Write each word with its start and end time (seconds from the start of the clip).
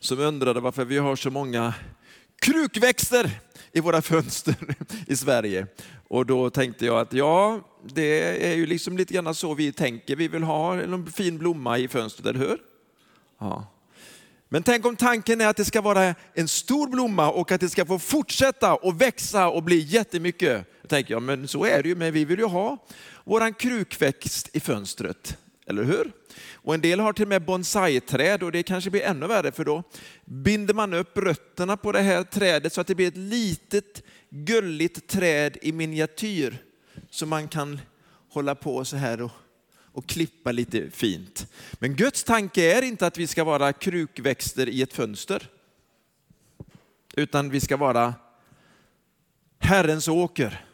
som 0.00 0.18
undrade 0.18 0.60
varför 0.60 0.84
vi 0.84 0.98
har 0.98 1.16
så 1.16 1.30
många 1.30 1.74
krukväxter 2.40 3.40
i 3.72 3.80
våra 3.80 4.02
fönster 4.02 4.54
i 5.06 5.16
Sverige. 5.16 5.66
Och 6.08 6.26
då 6.26 6.50
tänkte 6.50 6.86
jag 6.86 7.00
att 7.00 7.12
ja, 7.12 7.60
det 7.84 8.46
är 8.50 8.54
ju 8.54 8.66
liksom 8.66 8.96
lite 8.96 9.14
grann 9.14 9.34
så 9.34 9.54
vi 9.54 9.72
tänker. 9.72 10.16
Vi 10.16 10.28
vill 10.28 10.42
ha 10.42 10.74
en 10.74 11.12
fin 11.12 11.38
blomma 11.38 11.78
i 11.78 11.88
fönstret, 11.88 12.26
eller 12.26 12.38
hur? 12.38 12.58
Ja. 13.38 13.74
Men 14.48 14.62
tänk 14.62 14.86
om 14.86 14.96
tanken 14.96 15.40
är 15.40 15.46
att 15.46 15.56
det 15.56 15.64
ska 15.64 15.80
vara 15.80 16.14
en 16.34 16.48
stor 16.48 16.88
blomma 16.88 17.30
och 17.30 17.52
att 17.52 17.60
det 17.60 17.68
ska 17.68 17.86
få 17.86 17.98
fortsätta 17.98 18.74
och 18.74 19.00
växa 19.00 19.48
och 19.48 19.62
bli 19.62 19.78
jättemycket. 19.78 20.66
Då 20.82 20.88
tänker 20.88 21.14
jag, 21.14 21.22
men 21.22 21.48
så 21.48 21.64
är 21.64 21.82
det 21.82 21.88
ju, 21.88 21.94
men 21.94 22.12
vi 22.12 22.24
vill 22.24 22.38
ju 22.38 22.44
ha 22.44 22.78
våran 23.24 23.54
krukväxt 23.54 24.48
i 24.52 24.60
fönstret, 24.60 25.38
eller 25.68 25.82
hur? 25.82 26.12
Och 26.52 26.74
en 26.74 26.80
del 26.80 27.00
har 27.00 27.12
till 27.12 27.22
och 27.22 27.28
med 27.28 27.44
bonsai-träd 27.44 28.42
och 28.42 28.52
det 28.52 28.62
kanske 28.62 28.90
blir 28.90 29.02
ännu 29.02 29.26
värre 29.26 29.52
för 29.52 29.64
då 29.64 29.82
binder 30.24 30.74
man 30.74 30.94
upp 30.94 31.18
rötterna 31.18 31.76
på 31.76 31.92
det 31.92 32.00
här 32.00 32.22
trädet 32.22 32.72
så 32.72 32.80
att 32.80 32.86
det 32.86 32.94
blir 32.94 33.08
ett 33.08 33.16
litet 33.16 34.02
gulligt 34.30 35.06
träd 35.08 35.56
i 35.62 35.72
miniatyr 35.72 36.58
som 37.10 37.28
man 37.28 37.48
kan 37.48 37.80
hålla 38.30 38.54
på 38.54 38.84
så 38.84 38.96
här 38.96 39.22
och, 39.22 39.30
och 39.92 40.06
klippa 40.06 40.52
lite 40.52 40.90
fint. 40.90 41.52
Men 41.72 41.96
Guds 41.96 42.24
tanke 42.24 42.76
är 42.76 42.82
inte 42.82 43.06
att 43.06 43.18
vi 43.18 43.26
ska 43.26 43.44
vara 43.44 43.72
krukväxter 43.72 44.68
i 44.68 44.82
ett 44.82 44.92
fönster. 44.92 45.48
Utan 47.14 47.50
vi 47.50 47.60
ska 47.60 47.76
vara 47.76 48.14
Herrens 49.58 50.08
åker, 50.08 50.64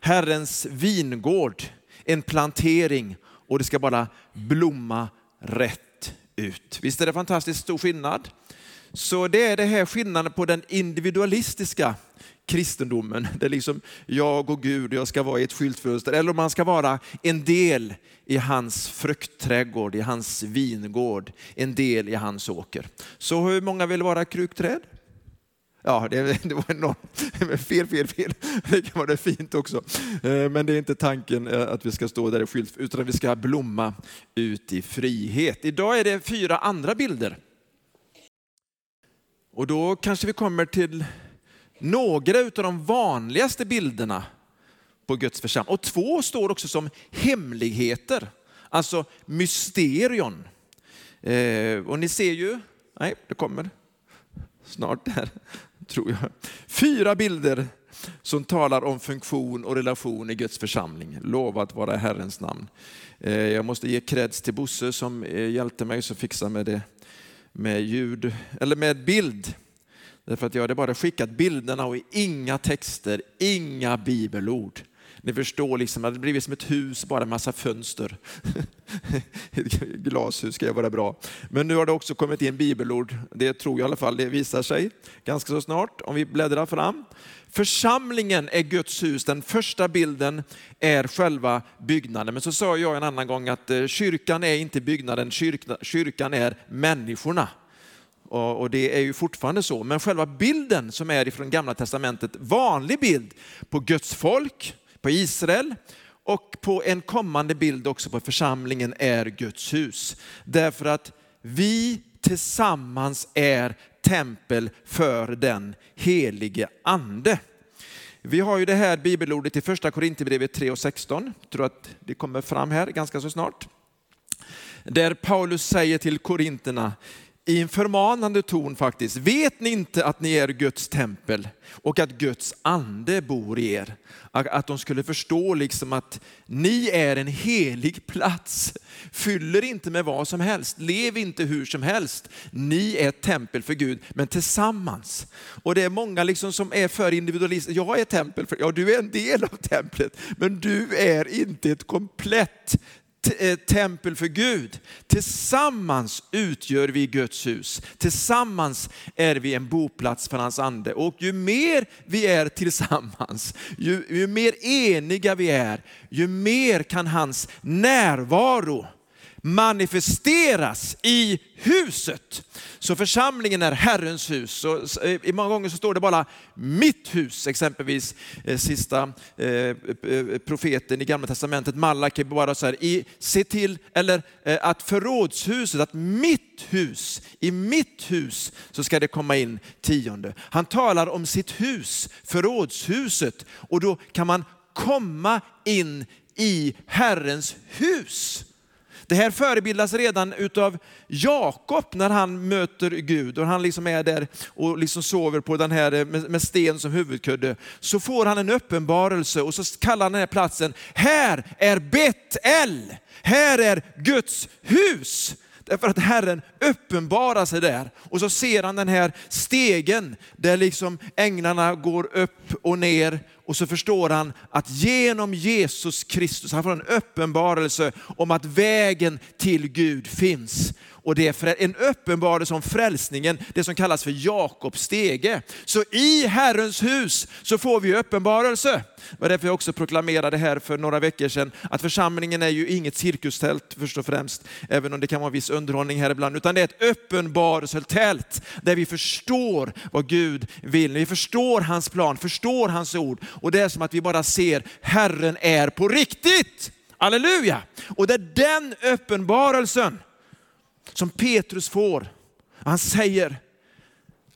Herrens 0.00 0.66
vingård, 0.66 1.62
en 2.04 2.22
plantering 2.22 3.16
och 3.48 3.58
det 3.58 3.64
ska 3.64 3.78
bara 3.78 4.08
blomma 4.32 5.08
rätt 5.40 6.14
ut. 6.36 6.78
Visst 6.82 7.00
är 7.00 7.06
det 7.06 7.12
fantastiskt 7.12 7.60
stor 7.60 7.78
skillnad? 7.78 8.28
Så 8.92 9.28
det 9.28 9.46
är 9.46 9.56
det 9.56 9.64
här 9.64 9.86
skillnaden 9.86 10.32
på 10.32 10.44
den 10.44 10.62
individualistiska 10.68 11.94
kristendomen. 12.46 13.28
Det 13.40 13.46
är 13.46 13.50
liksom 13.50 13.80
jag 14.06 14.50
och 14.50 14.62
Gud, 14.62 14.94
jag 14.94 15.08
ska 15.08 15.22
vara 15.22 15.40
i 15.40 15.42
ett 15.42 15.52
skyltfönster. 15.52 16.12
Eller 16.12 16.30
om 16.30 16.36
man 16.36 16.50
ska 16.50 16.64
vara 16.64 16.98
en 17.22 17.44
del 17.44 17.94
i 18.26 18.36
hans 18.36 18.88
fruktträdgård, 18.88 19.94
i 19.94 20.00
hans 20.00 20.42
vingård, 20.42 21.32
en 21.54 21.74
del 21.74 22.08
i 22.08 22.14
hans 22.14 22.48
åker. 22.48 22.86
Så 23.18 23.48
hur 23.48 23.60
många 23.60 23.86
vill 23.86 24.02
vara 24.02 24.24
krukträd? 24.24 24.80
Ja, 25.82 26.08
det, 26.10 26.42
det 26.42 26.54
var 26.54 26.64
enormt. 26.68 27.60
Fel, 27.68 27.86
fel, 27.86 28.06
fel. 28.06 28.34
Det 28.70 28.82
kan 28.82 29.06
vara 29.06 29.16
fint 29.16 29.54
också. 29.54 29.76
Eh, 30.22 30.50
men 30.50 30.66
det 30.66 30.72
är 30.72 30.78
inte 30.78 30.94
tanken 30.94 31.46
eh, 31.46 31.68
att 31.68 31.86
vi 31.86 31.92
ska 31.92 32.08
stå 32.08 32.30
där 32.30 32.42
i 32.42 32.46
skylt, 32.46 32.76
utan 32.76 33.00
att 33.00 33.08
vi 33.08 33.12
ska 33.12 33.36
blomma 33.36 33.94
ut 34.34 34.72
i 34.72 34.82
frihet. 34.82 35.64
Idag 35.64 35.98
är 35.98 36.04
det 36.04 36.20
fyra 36.20 36.58
andra 36.58 36.94
bilder. 36.94 37.38
Och 39.52 39.66
då 39.66 39.96
kanske 39.96 40.26
vi 40.26 40.32
kommer 40.32 40.66
till 40.66 41.04
några 41.78 42.38
av 42.38 42.50
de 42.50 42.84
vanligaste 42.84 43.64
bilderna 43.64 44.24
på 45.06 45.16
Guds 45.16 45.40
församling. 45.40 45.72
Och 45.72 45.80
två 45.80 46.22
står 46.22 46.50
också 46.50 46.68
som 46.68 46.90
hemligheter, 47.10 48.30
alltså 48.68 49.04
mysterion. 49.26 50.48
Eh, 51.20 51.86
och 51.86 51.98
ni 51.98 52.08
ser 52.08 52.32
ju, 52.32 52.58
nej 53.00 53.14
det 53.28 53.34
kommer 53.34 53.70
snart 54.64 55.04
där, 55.04 55.30
tror 55.88 56.10
jag. 56.10 56.30
Fyra 56.66 57.14
bilder 57.14 57.66
som 58.22 58.44
talar 58.44 58.84
om 58.84 59.00
funktion 59.00 59.64
och 59.64 59.76
relation 59.76 60.30
i 60.30 60.34
Guds 60.34 60.58
församling. 60.58 61.18
Lovat 61.22 61.74
vara 61.74 61.96
Herrens 61.96 62.40
namn. 62.40 62.68
Eh, 63.20 63.32
jag 63.32 63.64
måste 63.64 63.90
ge 63.90 64.00
kreds 64.00 64.42
till 64.42 64.54
Bosse 64.54 64.92
som 64.92 65.22
eh, 65.22 65.50
hjälpte 65.50 65.84
mig 65.84 66.02
så 66.02 66.14
fixa 66.14 66.48
med 66.48 66.66
det 66.66 66.80
med 67.52 67.82
ljud, 67.82 68.34
eller 68.60 68.76
med 68.76 69.04
bild. 69.04 69.54
Därför 70.24 70.46
att 70.46 70.54
jag 70.54 70.62
hade 70.62 70.74
bara 70.74 70.94
skickat 70.94 71.30
bilderna 71.30 71.86
och 71.86 71.96
inga 72.12 72.58
texter, 72.58 73.22
inga 73.38 73.96
bibelord. 73.96 74.80
Ni 75.22 75.34
förstår, 75.34 75.78
liksom, 75.78 76.02
det 76.02 76.08
hade 76.08 76.18
blivit 76.18 76.44
som 76.44 76.52
ett 76.52 76.70
hus, 76.70 77.04
bara 77.04 77.22
en 77.22 77.28
massa 77.28 77.52
fönster. 77.52 78.16
ett 79.50 79.80
glashus 79.80 80.54
ska 80.54 80.66
jag 80.66 80.74
vara 80.74 80.90
bra. 80.90 81.16
Men 81.50 81.68
nu 81.68 81.74
har 81.74 81.86
det 81.86 81.92
också 81.92 82.14
kommit 82.14 82.42
in 82.42 82.56
bibelord. 82.56 83.14
Det 83.30 83.52
tror 83.52 83.78
jag 83.78 83.84
i 83.84 83.88
alla 83.88 83.96
fall, 83.96 84.16
det 84.16 84.26
visar 84.26 84.62
sig 84.62 84.90
ganska 85.24 85.52
så 85.52 85.60
snart 85.60 86.00
om 86.00 86.14
vi 86.14 86.24
bläddrar 86.24 86.66
fram. 86.66 87.04
Församlingen 87.50 88.48
är 88.52 88.62
Guds 88.62 89.02
hus. 89.02 89.24
Den 89.24 89.42
första 89.42 89.88
bilden 89.88 90.42
är 90.80 91.06
själva 91.06 91.62
byggnaden. 91.78 92.34
Men 92.34 92.40
så 92.40 92.52
sa 92.52 92.76
jag 92.76 92.96
en 92.96 93.02
annan 93.02 93.26
gång 93.26 93.48
att 93.48 93.70
eh, 93.70 93.86
kyrkan 93.86 94.44
är 94.44 94.54
inte 94.54 94.80
byggnaden, 94.80 95.30
kyrkan 95.82 96.34
är 96.34 96.56
människorna. 96.68 97.48
Och 98.30 98.70
det 98.70 98.96
är 98.96 99.00
ju 99.00 99.12
fortfarande 99.12 99.62
så. 99.62 99.84
Men 99.84 100.00
själva 100.00 100.26
bilden 100.26 100.92
som 100.92 101.10
är 101.10 101.28
ifrån 101.28 101.50
gamla 101.50 101.74
testamentet, 101.74 102.30
vanlig 102.36 103.00
bild 103.00 103.34
på 103.70 103.80
Guds 103.80 104.14
folk, 104.14 104.74
på 105.02 105.10
Israel 105.10 105.74
och 106.24 106.56
på 106.60 106.82
en 106.84 107.00
kommande 107.00 107.54
bild 107.54 107.86
också 107.86 108.10
på 108.10 108.20
församlingen 108.20 108.94
är 108.98 109.26
Guds 109.26 109.74
hus. 109.74 110.16
Därför 110.44 110.84
att 110.84 111.12
vi 111.42 112.02
tillsammans 112.20 113.28
är 113.34 113.74
tempel 114.02 114.70
för 114.84 115.36
den 115.36 115.74
helige 115.94 116.68
ande. 116.84 117.38
Vi 118.22 118.40
har 118.40 118.58
ju 118.58 118.64
det 118.64 118.74
här 118.74 118.96
bibelordet 118.96 119.56
i 119.56 119.60
första 119.60 119.90
Korinthierbrevet 119.90 120.52
3 120.52 120.70
och 120.70 120.78
16. 120.78 121.32
Jag 121.40 121.50
tror 121.50 121.66
att 121.66 121.90
det 122.00 122.14
kommer 122.14 122.40
fram 122.40 122.70
här 122.70 122.86
ganska 122.86 123.20
så 123.20 123.30
snart. 123.30 123.68
Där 124.84 125.14
Paulus 125.14 125.66
säger 125.66 125.98
till 125.98 126.18
korinterna, 126.18 126.92
i 127.48 127.60
en 127.60 127.68
förmanande 127.68 128.42
ton 128.42 128.76
faktiskt. 128.76 129.16
Vet 129.16 129.60
ni 129.60 129.70
inte 129.70 130.04
att 130.04 130.20
ni 130.20 130.32
är 130.32 130.48
Guds 130.48 130.88
tempel 130.88 131.48
och 131.70 131.98
att 131.98 132.10
Guds 132.10 132.54
ande 132.62 133.22
bor 133.22 133.58
i 133.58 133.72
er? 133.72 133.96
Att 134.32 134.66
de 134.66 134.78
skulle 134.78 135.02
förstå 135.02 135.54
liksom 135.54 135.92
att 135.92 136.20
ni 136.46 136.88
är 136.88 137.16
en 137.16 137.26
helig 137.26 138.06
plats. 138.06 138.74
Fyller 139.12 139.64
inte 139.64 139.90
med 139.90 140.04
vad 140.04 140.28
som 140.28 140.40
helst, 140.40 140.80
lev 140.80 141.18
inte 141.18 141.44
hur 141.44 141.64
som 141.64 141.82
helst. 141.82 142.28
Ni 142.50 142.96
är 142.96 143.08
ett 143.08 143.20
tempel 143.20 143.62
för 143.62 143.74
Gud, 143.74 143.98
men 144.08 144.26
tillsammans. 144.26 145.26
Och 145.62 145.74
det 145.74 145.82
är 145.82 145.90
många 145.90 146.24
liksom 146.24 146.52
som 146.52 146.72
är 146.72 146.88
för 146.88 147.14
individualister. 147.14 147.72
Jag 147.72 148.00
är 148.00 148.04
tempel, 148.04 148.46
för, 148.46 148.56
ja 148.60 148.72
du 148.72 148.94
är 148.94 148.98
en 148.98 149.10
del 149.10 149.44
av 149.44 149.56
templet, 149.56 150.18
men 150.36 150.60
du 150.60 150.96
är 150.96 151.28
inte 151.28 151.70
ett 151.70 151.86
komplett 151.86 152.76
Eh, 153.38 153.56
tempel 153.56 154.16
för 154.16 154.26
Gud. 154.26 154.80
Tillsammans 155.06 156.22
utgör 156.30 156.88
vi 156.88 157.06
Guds 157.06 157.46
hus. 157.46 157.82
Tillsammans 157.98 158.90
är 159.16 159.36
vi 159.36 159.54
en 159.54 159.68
boplats 159.68 160.28
för 160.28 160.38
hans 160.38 160.58
ande. 160.58 160.94
Och 160.94 161.16
ju 161.18 161.32
mer 161.32 161.84
vi 162.06 162.26
är 162.26 162.48
tillsammans, 162.48 163.54
ju, 163.78 164.04
ju 164.10 164.26
mer 164.26 164.64
eniga 164.64 165.34
vi 165.34 165.50
är, 165.50 165.82
ju 166.10 166.28
mer 166.28 166.82
kan 166.82 167.06
hans 167.06 167.48
närvaro 167.60 168.86
manifesteras 169.54 170.96
i 171.02 171.38
huset. 171.54 172.42
Så 172.78 172.96
församlingen 172.96 173.62
är 173.62 173.72
Herrens 173.72 174.30
hus. 174.30 174.50
Så, 174.50 174.76
eh, 175.02 175.20
i 175.22 175.32
många 175.32 175.48
gånger 175.48 175.68
så 175.68 175.76
står 175.76 175.94
det 175.94 176.00
bara 176.00 176.24
mitt 176.54 177.14
hus, 177.14 177.46
exempelvis 177.46 178.14
eh, 178.44 178.58
sista 178.58 179.12
eh, 179.36 179.76
profeten 180.46 181.02
i 181.02 181.04
gamla 181.04 181.26
testamentet, 181.26 181.74
Malaki, 181.74 182.24
bara 182.24 182.54
så 182.54 182.66
här, 182.66 182.84
i, 182.84 183.04
se 183.18 183.44
till, 183.44 183.78
eller 183.94 184.22
att 184.62 184.82
förrådshuset, 184.82 185.80
att 185.80 185.92
mitt 185.92 186.66
hus, 186.68 187.22
i 187.40 187.50
mitt 187.50 188.04
hus 188.10 188.52
så 188.70 188.84
ska 188.84 189.00
det 189.00 189.08
komma 189.08 189.36
in 189.36 189.58
tionde. 189.80 190.34
Han 190.38 190.64
talar 190.64 191.06
om 191.06 191.26
sitt 191.26 191.60
hus, 191.60 192.08
förrådshuset, 192.24 193.46
och 193.50 193.80
då 193.80 193.98
kan 194.12 194.26
man 194.26 194.44
komma 194.72 195.40
in 195.64 196.04
i 196.36 196.74
Herrens 196.86 197.56
hus. 197.68 198.44
Det 199.08 199.14
här 199.14 199.30
förebildas 199.30 199.94
redan 199.94 200.32
utav 200.32 200.78
Jakob 201.06 201.84
när 201.92 202.10
han 202.10 202.48
möter 202.48 202.90
Gud 202.90 203.38
och 203.38 203.46
han 203.46 203.62
liksom 203.62 203.86
är 203.86 204.02
där 204.02 204.28
och 204.46 204.78
liksom 204.78 205.02
sover 205.02 205.40
på 205.40 205.56
den 205.56 205.70
här 205.70 205.92
eh, 205.92 206.04
med, 206.04 206.42
sten 206.42 206.78
som 206.78 206.92
huvudkudde. 206.92 207.56
Så 207.80 208.00
får 208.00 208.26
han 208.26 208.38
en 208.38 208.50
uppenbarelse 208.50 209.42
och 209.42 209.54
så 209.54 209.64
kallar 209.78 210.04
han 210.04 210.12
den 210.12 210.18
här 210.20 210.26
platsen, 210.26 210.74
här 210.94 211.44
är 211.58 211.78
Betel, 211.78 212.96
här 213.22 213.58
är 213.58 213.82
Guds 213.96 214.48
hus. 214.62 215.34
Därför 215.64 215.88
att 215.88 215.98
Herren 215.98 216.42
uppenbarar 216.60 217.44
sig 217.44 217.60
där. 217.60 217.90
Och 217.98 218.20
så 218.20 218.30
ser 218.30 218.62
han 218.62 218.76
den 218.76 218.88
här 218.88 219.12
stegen 219.28 220.16
där 220.36 220.56
liksom 220.56 220.98
änglarna 221.16 221.74
går 221.74 222.16
upp 222.16 222.54
och 222.62 222.78
ner. 222.78 223.20
Och 223.46 223.56
så 223.56 223.66
förstår 223.66 224.10
han 224.10 224.32
att 224.50 224.70
genom 224.70 225.34
Jesus 225.34 226.04
Kristus, 226.04 226.52
han 226.52 226.62
får 226.62 226.72
en 226.72 226.82
uppenbarelse 226.82 227.92
om 228.16 228.30
att 228.30 228.44
vägen 228.44 229.18
till 229.38 229.68
Gud 229.68 230.06
finns. 230.06 230.72
Och 231.08 231.14
det 231.14 231.42
är 231.42 231.62
en 231.62 231.74
uppenbarelse 231.74 232.54
om 232.54 232.62
frälsningen, 232.62 233.38
det 233.54 233.64
som 233.64 233.74
kallas 233.74 234.04
för 234.04 234.26
Jakobs 234.26 234.82
stege. 234.82 235.42
Så 235.64 235.84
i 235.90 236.26
Herrens 236.26 236.82
hus 236.82 237.28
så 237.42 237.58
får 237.58 237.80
vi 237.80 237.94
uppenbarelse. 237.94 238.84
Det 239.10 239.20
var 239.20 239.28
därför 239.28 239.46
jag 239.46 239.54
också 239.54 239.72
proklamerade 239.72 240.36
här 240.36 240.58
för 240.58 240.78
några 240.78 241.00
veckor 241.00 241.28
sedan 241.28 241.52
att 241.70 241.82
församlingen 241.82 242.42
är 242.42 242.48
ju 242.48 242.68
inget 242.68 242.96
cirkustält 242.96 243.76
först 243.78 243.98
och 243.98 244.06
främst, 244.06 244.44
även 244.68 244.92
om 244.92 245.00
det 245.00 245.06
kan 245.06 245.20
vara 245.20 245.30
viss 245.30 245.50
underhållning 245.50 246.00
här 246.00 246.10
ibland, 246.10 246.34
utan 246.48 246.54
det 246.54 246.60
är 246.60 246.64
ett 246.64 246.98
uppenbarelsetält 246.98 248.42
där 248.62 248.76
vi 248.76 248.86
förstår 248.86 249.72
vad 249.92 250.08
Gud 250.08 250.46
vill. 250.62 250.92
Vi 250.92 251.06
förstår 251.06 251.60
hans 251.60 251.88
plan, 251.88 252.16
förstår 252.16 252.68
hans 252.68 252.94
ord 252.94 253.20
och 253.24 253.50
det 253.50 253.60
är 253.60 253.68
som 253.68 253.82
att 253.82 253.94
vi 253.94 254.00
bara 254.00 254.22
ser 254.22 254.62
Herren 254.80 255.36
är 255.40 255.70
på 255.70 255.88
riktigt. 255.88 256.72
Halleluja! 256.98 257.62
Och 257.96 258.06
det 258.06 258.14
är 258.14 258.18
den 258.18 258.74
uppenbarelsen 258.92 259.98
som 260.92 261.10
Petrus 261.10 261.68
får. 261.68 262.08
Han 262.64 262.78
säger, 262.78 263.36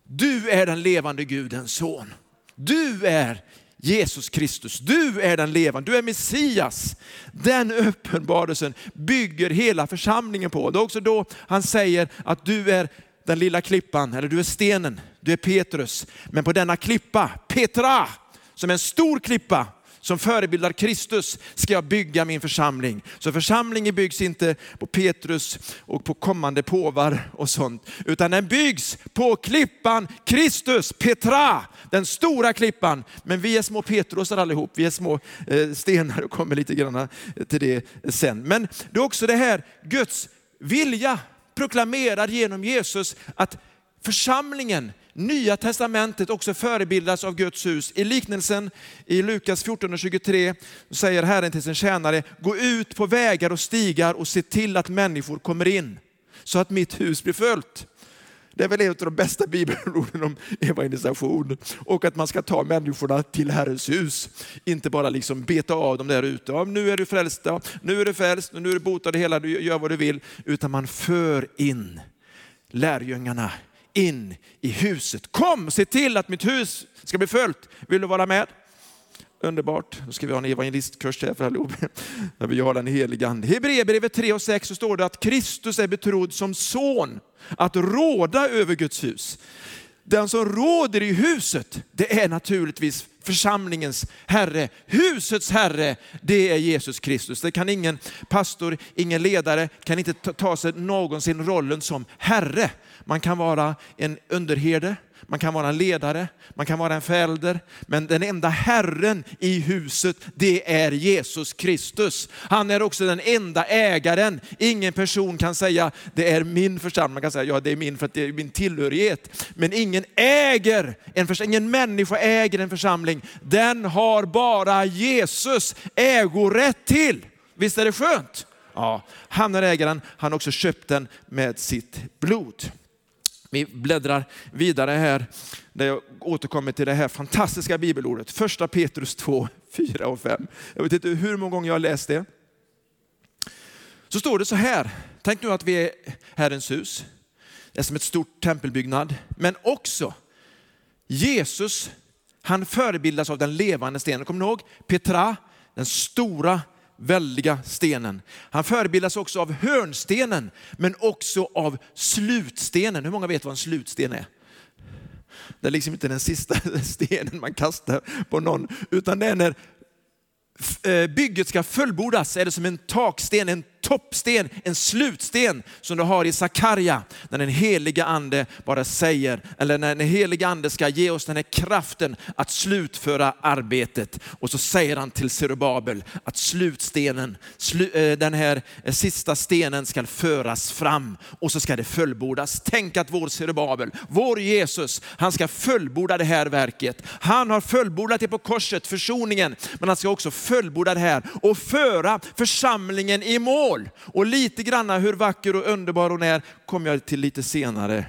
du 0.04 0.50
är 0.50 0.66
den 0.66 0.82
levande 0.82 1.24
Gudens 1.24 1.72
son. 1.72 2.14
Du 2.54 3.06
är 3.06 3.44
Jesus 3.84 4.28
Kristus, 4.28 4.78
du 4.78 5.20
är 5.20 5.36
den 5.36 5.52
levande, 5.52 5.90
du 5.92 5.98
är 5.98 6.02
Messias. 6.02 6.96
Den 7.32 7.72
uppenbarelsen 7.72 8.74
bygger 8.94 9.50
hela 9.50 9.86
församlingen 9.86 10.50
på. 10.50 10.70
Det 10.70 10.78
är 10.78 10.82
också 10.82 11.00
då 11.00 11.24
han 11.38 11.62
säger 11.62 12.08
att 12.24 12.44
du 12.44 12.70
är 12.70 12.88
den 13.26 13.38
lilla 13.38 13.60
klippan, 13.60 14.14
eller 14.14 14.28
du 14.28 14.38
är 14.38 14.42
stenen, 14.42 15.00
du 15.20 15.32
är 15.32 15.36
Petrus. 15.36 16.06
Men 16.30 16.44
på 16.44 16.52
denna 16.52 16.76
klippa, 16.76 17.30
Petra, 17.48 18.08
som 18.54 18.70
är 18.70 18.74
en 18.74 18.78
stor 18.78 19.18
klippa, 19.18 19.66
som 20.02 20.18
förebildar 20.18 20.72
Kristus 20.72 21.38
ska 21.54 21.72
jag 21.72 21.84
bygga 21.84 22.24
min 22.24 22.40
församling. 22.40 23.02
Så 23.18 23.32
församlingen 23.32 23.94
byggs 23.94 24.20
inte 24.20 24.56
på 24.78 24.86
Petrus 24.86 25.58
och 25.80 26.04
på 26.04 26.14
kommande 26.14 26.62
påvar 26.62 27.30
och 27.32 27.50
sånt, 27.50 27.90
utan 28.06 28.30
den 28.30 28.46
byggs 28.46 28.98
på 29.12 29.36
klippan 29.36 30.08
Kristus, 30.24 30.92
Petra, 30.92 31.64
den 31.90 32.06
stora 32.06 32.52
klippan. 32.52 33.04
Men 33.24 33.40
vi 33.40 33.58
är 33.58 33.62
små 33.62 33.82
Petrusar 33.82 34.36
allihop, 34.36 34.70
vi 34.74 34.84
är 34.84 34.90
små 34.90 35.20
eh, 35.46 35.72
stenar 35.72 36.20
och 36.20 36.30
kommer 36.30 36.56
lite 36.56 36.74
grann 36.74 36.94
eh, 36.94 37.08
till 37.48 37.60
det 37.60 37.86
sen. 38.14 38.42
Men 38.42 38.68
det 38.90 38.98
är 38.98 39.04
också 39.04 39.26
det 39.26 39.36
här 39.36 39.66
Guds 39.84 40.28
vilja 40.60 41.18
proklamerad 41.54 42.30
genom 42.30 42.64
Jesus 42.64 43.16
att 43.34 43.58
församlingen 44.04 44.92
Nya 45.14 45.56
testamentet 45.56 46.30
också 46.30 46.54
förebildas 46.54 47.24
av 47.24 47.34
Guds 47.34 47.66
hus. 47.66 47.92
I 47.94 48.04
liknelsen 48.04 48.70
i 49.06 49.22
Lukas 49.22 49.66
14.23 49.66 50.54
säger 50.90 51.22
Herren 51.22 51.52
till 51.52 51.62
sin 51.62 51.74
tjänare, 51.74 52.22
gå 52.40 52.56
ut 52.56 52.96
på 52.96 53.06
vägar 53.06 53.52
och 53.52 53.60
stigar 53.60 54.14
och 54.14 54.28
se 54.28 54.42
till 54.42 54.76
att 54.76 54.88
människor 54.88 55.38
kommer 55.38 55.68
in 55.68 55.98
så 56.44 56.58
att 56.58 56.70
mitt 56.70 57.00
hus 57.00 57.24
blir 57.24 57.32
följt. 57.32 57.86
Det 58.54 58.64
är 58.64 58.68
väl 58.68 58.80
ett 58.80 59.02
av 59.02 59.04
de 59.04 59.14
bästa 59.14 59.46
bibelorden 59.46 60.22
om 60.22 60.36
evangelisation 60.60 61.56
och 61.78 62.04
att 62.04 62.16
man 62.16 62.26
ska 62.26 62.42
ta 62.42 62.62
människorna 62.62 63.22
till 63.22 63.50
Herrens 63.50 63.88
hus. 63.88 64.28
Inte 64.64 64.90
bara 64.90 65.10
liksom 65.10 65.42
beta 65.42 65.74
av 65.74 65.98
dem 65.98 66.06
där 66.06 66.22
ute. 66.22 66.52
Ja, 66.52 66.64
nu 66.64 66.90
är 66.90 66.96
du 66.96 67.06
frälst, 67.06 67.40
ja, 67.44 67.60
nu 67.82 68.00
är 68.00 68.04
du 68.04 68.14
frälst, 68.14 68.52
nu 68.52 68.68
är 68.68 68.72
du 68.72 68.80
botad 68.80 69.16
hela, 69.16 69.40
du 69.40 69.60
gör 69.60 69.78
vad 69.78 69.90
du 69.90 69.96
vill. 69.96 70.20
Utan 70.44 70.70
man 70.70 70.86
för 70.86 71.48
in 71.56 72.00
lärjungarna 72.70 73.50
in 73.92 74.34
i 74.60 74.68
huset. 74.68 75.32
Kom, 75.32 75.70
se 75.70 75.84
till 75.84 76.16
att 76.16 76.28
mitt 76.28 76.46
hus 76.46 76.86
ska 77.04 77.18
bli 77.18 77.26
följt. 77.26 77.68
Vill 77.88 78.00
du 78.00 78.06
vara 78.06 78.26
med? 78.26 78.46
Underbart. 79.44 80.02
Nu 80.06 80.12
ska 80.12 80.26
vi 80.26 80.32
ha 80.32 80.38
en 80.38 80.44
evangelistkurs 80.44 81.22
här 81.22 81.34
för 81.34 81.44
allihop. 81.44 81.72
Där 82.38 82.46
vi 82.46 82.60
har 82.60 82.74
den 82.74 82.86
helige 82.86 83.28
ande. 83.28 83.48
Hebreerbrevet 83.48 84.12
3 84.12 84.32
och 84.32 84.42
6 84.42 84.68
så 84.68 84.74
står 84.74 84.96
det 84.96 85.04
att 85.04 85.20
Kristus 85.20 85.78
är 85.78 85.88
betrodd 85.88 86.32
som 86.32 86.54
son 86.54 87.20
att 87.48 87.76
råda 87.76 88.48
över 88.48 88.74
Guds 88.74 89.04
hus. 89.04 89.38
Den 90.04 90.28
som 90.28 90.44
råder 90.44 91.02
i 91.02 91.12
huset, 91.12 91.82
det 91.92 92.20
är 92.22 92.28
naturligtvis 92.28 93.06
församlingens 93.22 94.06
herre, 94.26 94.68
husets 94.86 95.50
herre, 95.50 95.96
det 96.20 96.48
är 96.48 96.56
Jesus 96.56 97.00
Kristus. 97.00 97.40
Det 97.40 97.50
kan 97.50 97.68
ingen 97.68 97.98
pastor, 98.28 98.76
ingen 98.94 99.22
ledare, 99.22 99.68
kan 99.84 99.98
inte 99.98 100.12
ta 100.14 100.56
sig 100.56 100.72
någonsin 100.72 101.46
rollen 101.46 101.80
som 101.80 102.04
herre. 102.18 102.70
Man 103.04 103.20
kan 103.20 103.38
vara 103.38 103.74
en 103.96 104.18
underherde, 104.28 104.96
man 105.32 105.38
kan 105.38 105.54
vara 105.54 105.68
en 105.68 105.78
ledare, 105.78 106.28
man 106.54 106.66
kan 106.66 106.78
vara 106.78 106.94
en 106.94 107.02
förälder, 107.02 107.60
men 107.80 108.06
den 108.06 108.22
enda 108.22 108.48
Herren 108.48 109.24
i 109.38 109.60
huset, 109.60 110.16
det 110.34 110.72
är 110.74 110.92
Jesus 110.92 111.52
Kristus. 111.52 112.28
Han 112.32 112.70
är 112.70 112.82
också 112.82 113.06
den 113.06 113.20
enda 113.24 113.64
ägaren. 113.64 114.40
Ingen 114.58 114.92
person 114.92 115.38
kan 115.38 115.54
säga, 115.54 115.90
det 116.14 116.30
är 116.30 116.44
min 116.44 116.80
församling. 116.80 117.14
Man 117.14 117.22
kan 117.22 117.30
säga, 117.30 117.44
ja 117.44 117.60
det 117.60 117.72
är 117.72 117.76
min 117.76 117.98
för 117.98 118.06
att 118.06 118.14
det 118.14 118.22
är 118.22 118.32
min 118.32 118.50
tillhörighet. 118.50 119.46
Men 119.54 119.72
ingen 119.72 120.04
äger 120.16 120.94
en 121.14 121.28
ingen 121.42 121.70
människa 121.70 122.16
äger 122.16 122.58
en 122.58 122.70
församling. 122.70 123.22
Den 123.42 123.84
har 123.84 124.24
bara 124.24 124.84
Jesus 124.84 125.76
ägorätt 125.94 126.84
till. 126.84 127.26
Visst 127.54 127.78
är 127.78 127.84
det 127.84 127.92
skönt? 127.92 128.46
Ja, 128.74 129.06
han 129.28 129.54
är 129.54 129.62
ägaren, 129.62 130.00
han 130.06 130.32
har 130.32 130.36
också 130.36 130.50
köpt 130.50 130.88
den 130.88 131.08
med 131.26 131.58
sitt 131.58 132.20
blod. 132.20 132.72
Vi 133.52 133.66
bläddrar 133.66 134.24
vidare 134.52 134.90
här, 134.90 135.26
där 135.72 135.86
jag 135.86 136.02
återkommer 136.20 136.72
till 136.72 136.86
det 136.86 136.94
här 136.94 137.08
fantastiska 137.08 137.78
bibelordet. 137.78 138.30
Första 138.30 138.68
Petrus 138.68 139.14
2, 139.14 139.48
4 139.76 140.06
och 140.06 140.20
5. 140.20 140.46
Jag 140.74 140.82
vet 140.82 140.92
inte 140.92 141.08
hur 141.08 141.36
många 141.36 141.50
gånger 141.50 141.68
jag 141.68 141.74
har 141.74 141.78
läst 141.78 142.08
det. 142.08 142.24
Så 144.08 144.20
står 144.20 144.38
det 144.38 144.44
så 144.44 144.54
här, 144.54 144.90
tänk 145.22 145.42
nu 145.42 145.52
att 145.52 145.64
vi 145.64 145.74
är 145.74 145.90
Herrens 146.34 146.70
hus. 146.70 147.04
Det 147.72 147.78
är 147.78 147.82
som 147.82 147.96
ett 147.96 148.02
stort 148.02 148.40
tempelbyggnad. 148.40 149.14
Men 149.28 149.54
också 149.62 150.14
Jesus, 151.06 151.90
han 152.42 152.66
förebildas 152.66 153.30
av 153.30 153.38
den 153.38 153.56
levande 153.56 154.00
stenen. 154.00 154.24
Kommer 154.24 154.40
ni 154.40 154.46
ihåg 154.46 154.62
Petra, 154.86 155.36
den 155.74 155.86
stora 155.86 156.60
väldiga 157.02 157.58
stenen. 157.64 158.22
Han 158.50 158.64
förebildas 158.64 159.16
också 159.16 159.40
av 159.40 159.52
hörnstenen, 159.52 160.50
men 160.72 160.94
också 160.98 161.48
av 161.54 161.78
slutstenen. 161.94 163.04
Hur 163.04 163.12
många 163.12 163.26
vet 163.26 163.44
vad 163.44 163.52
en 163.52 163.56
slutsten 163.56 164.12
är? 164.12 164.26
Det 165.60 165.66
är 165.66 165.70
liksom 165.70 165.92
inte 165.92 166.08
den 166.08 166.20
sista 166.20 166.54
stenen 166.82 167.40
man 167.40 167.54
kastar 167.54 168.24
på 168.30 168.40
någon, 168.40 168.68
utan 168.90 169.18
det 169.18 169.26
är 169.26 169.34
när 169.34 169.54
eh, 170.82 171.10
bygget 171.10 171.48
ska 171.48 171.62
fullbordas 171.62 172.36
är 172.36 172.44
det 172.44 172.50
som 172.50 172.66
en 172.66 172.78
taksten, 172.78 173.48
en 173.48 173.64
toppsten, 173.82 174.48
en 174.64 174.74
slutsten 174.74 175.62
som 175.80 175.96
du 175.96 176.02
har 176.02 176.24
i 176.24 176.32
Sakarja 176.32 177.02
när 177.28 177.38
den 177.38 177.48
heliga 177.48 178.04
ande 178.04 178.46
bara 178.64 178.84
säger, 178.84 179.40
eller 179.58 179.78
när 179.78 179.94
den 179.94 180.08
heliga 180.08 180.48
ande 180.48 180.70
ska 180.70 180.88
ge 180.88 181.10
oss 181.10 181.24
den 181.24 181.36
här 181.36 181.42
kraften 181.42 182.16
att 182.36 182.50
slutföra 182.50 183.34
arbetet. 183.40 184.18
Och 184.40 184.50
så 184.50 184.58
säger 184.58 184.96
han 184.96 185.10
till 185.10 185.30
Zerubabel 185.30 186.04
att 186.24 186.36
slutstenen, 186.36 187.36
eh, 187.94 188.18
den 188.18 188.34
här 188.34 188.62
eh, 188.84 188.92
sista 188.92 189.36
stenen 189.36 189.86
ska 189.86 190.06
föras 190.06 190.72
fram 190.72 191.16
och 191.40 191.52
så 191.52 191.60
ska 191.60 191.76
det 191.76 191.84
fullbordas. 191.84 192.62
Tänk 192.64 192.96
att 192.96 193.10
vår 193.10 193.28
Zerubabel, 193.28 193.90
vår 194.08 194.40
Jesus, 194.40 195.02
han 195.04 195.32
ska 195.32 195.48
fullborda 195.48 196.18
det 196.18 196.24
här 196.24 196.46
verket. 196.46 197.02
Han 197.06 197.50
har 197.50 197.60
fullbordat 197.60 198.20
det 198.20 198.28
på 198.28 198.38
korset, 198.38 198.86
försoningen, 198.86 199.56
men 199.80 199.88
han 199.88 199.96
ska 199.96 200.08
också 200.08 200.30
fullborda 200.30 200.94
det 200.94 201.00
här 201.00 201.22
och 201.42 201.58
föra 201.58 202.20
församlingen 202.36 203.22
i 203.22 203.38
mål 203.38 203.71
mål. 203.72 203.90
Och 203.96 204.26
lite 204.26 204.62
granna 204.62 204.98
hur 204.98 205.12
vacker 205.12 205.56
och 205.56 205.66
underbar 205.66 206.10
hon 206.10 206.22
är 206.22 206.42
kommer 206.66 206.90
jag 206.90 207.06
till 207.06 207.20
lite 207.20 207.42
senare 207.42 208.04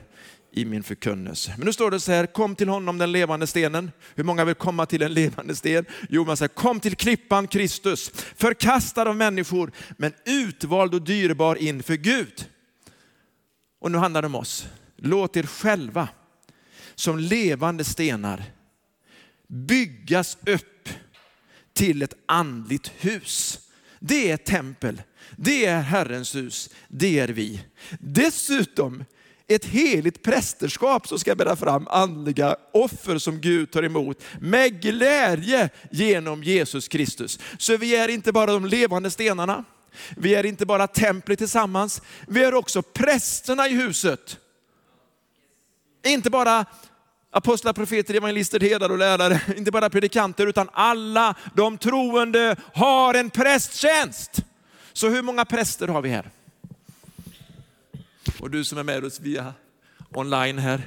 i 0.52 0.66
min 0.66 0.84
förkunnelse. 0.84 1.54
Men 1.58 1.66
nu 1.66 1.74
står 1.74 1.92
det 1.92 2.00
så 2.00 2.12
här, 2.12 2.26
kom 2.26 2.56
till 2.56 2.70
honom 2.70 2.98
den 2.98 3.12
levande 3.12 3.48
stenen. 3.48 3.92
Hur 4.16 4.24
många 4.24 4.46
vill 4.46 4.56
komma 4.56 4.86
till 4.86 5.02
en 5.02 5.14
levande 5.14 5.56
sten? 5.56 5.86
Jo, 6.10 6.26
man 6.26 6.38
säger 6.38 6.50
kom 6.50 6.80
till 6.80 6.96
klippan 6.96 7.48
Kristus, 7.48 8.12
förkastad 8.36 9.10
av 9.10 9.16
människor, 9.16 9.72
men 9.98 10.14
utvald 10.26 10.94
och 10.94 11.02
dyrbar 11.02 11.56
inför 11.56 11.96
Gud. 11.96 12.46
Och 13.82 13.92
nu 13.92 13.98
handlar 13.98 14.22
det 14.22 14.26
om 14.26 14.36
oss. 14.36 14.68
Låt 14.98 15.38
er 15.38 15.44
själva 15.44 16.08
som 16.96 17.20
levande 17.20 17.84
stenar 17.84 18.44
byggas 19.48 20.38
upp 20.46 20.90
till 21.74 22.02
ett 22.02 22.14
andligt 22.26 22.92
hus. 23.00 23.63
Det 24.06 24.32
är 24.32 24.38
tempel, 24.38 25.02
det 25.38 25.66
är 25.66 25.82
Herrens 25.82 26.36
hus, 26.36 26.70
det 26.88 27.20
är 27.20 27.28
vi. 27.28 27.62
Dessutom 28.00 29.04
ett 29.48 29.66
heligt 29.66 30.24
prästerskap 30.24 31.08
som 31.08 31.20
ska 31.20 31.36
bära 31.36 31.56
fram 31.56 31.88
andliga 31.88 32.56
offer 32.74 33.18
som 33.18 33.42
Gud 33.42 33.72
tar 33.72 33.84
emot 33.84 34.24
med 34.42 34.82
glädje 34.82 35.70
genom 35.92 36.44
Jesus 36.44 36.88
Kristus. 36.88 37.40
Så 37.58 37.78
vi 37.78 37.96
är 37.96 38.08
inte 38.08 38.32
bara 38.32 38.52
de 38.52 38.66
levande 38.66 39.12
stenarna, 39.12 39.64
vi 40.18 40.36
är 40.36 40.46
inte 40.46 40.66
bara 40.66 40.88
templet 40.88 41.40
tillsammans, 41.40 42.02
vi 42.28 42.44
är 42.44 42.54
också 42.54 42.82
prästerna 42.82 43.68
i 43.68 43.74
huset. 43.74 44.38
Inte 46.06 46.30
bara 46.30 46.66
apostlar, 47.34 47.74
profeter, 47.74 48.14
evangelister, 48.14 48.60
herdar 48.60 48.90
och 48.90 48.98
lärare, 48.98 49.42
inte 49.58 49.72
bara 49.72 49.90
predikanter, 49.90 50.48
utan 50.48 50.70
alla 50.74 51.36
de 51.56 51.78
troende 51.78 52.56
har 52.74 53.14
en 53.14 53.30
prästtjänst. 53.30 54.44
Så 54.94 55.10
hur 55.10 55.22
många 55.22 55.46
präster 55.46 55.88
har 55.88 56.02
vi 56.02 56.10
här? 56.10 56.30
Och 58.40 58.50
du 58.50 58.64
som 58.64 58.78
är 58.78 58.84
med 58.84 59.06
oss 59.06 59.20
via 59.20 59.54
online 60.12 60.58
här, 60.58 60.82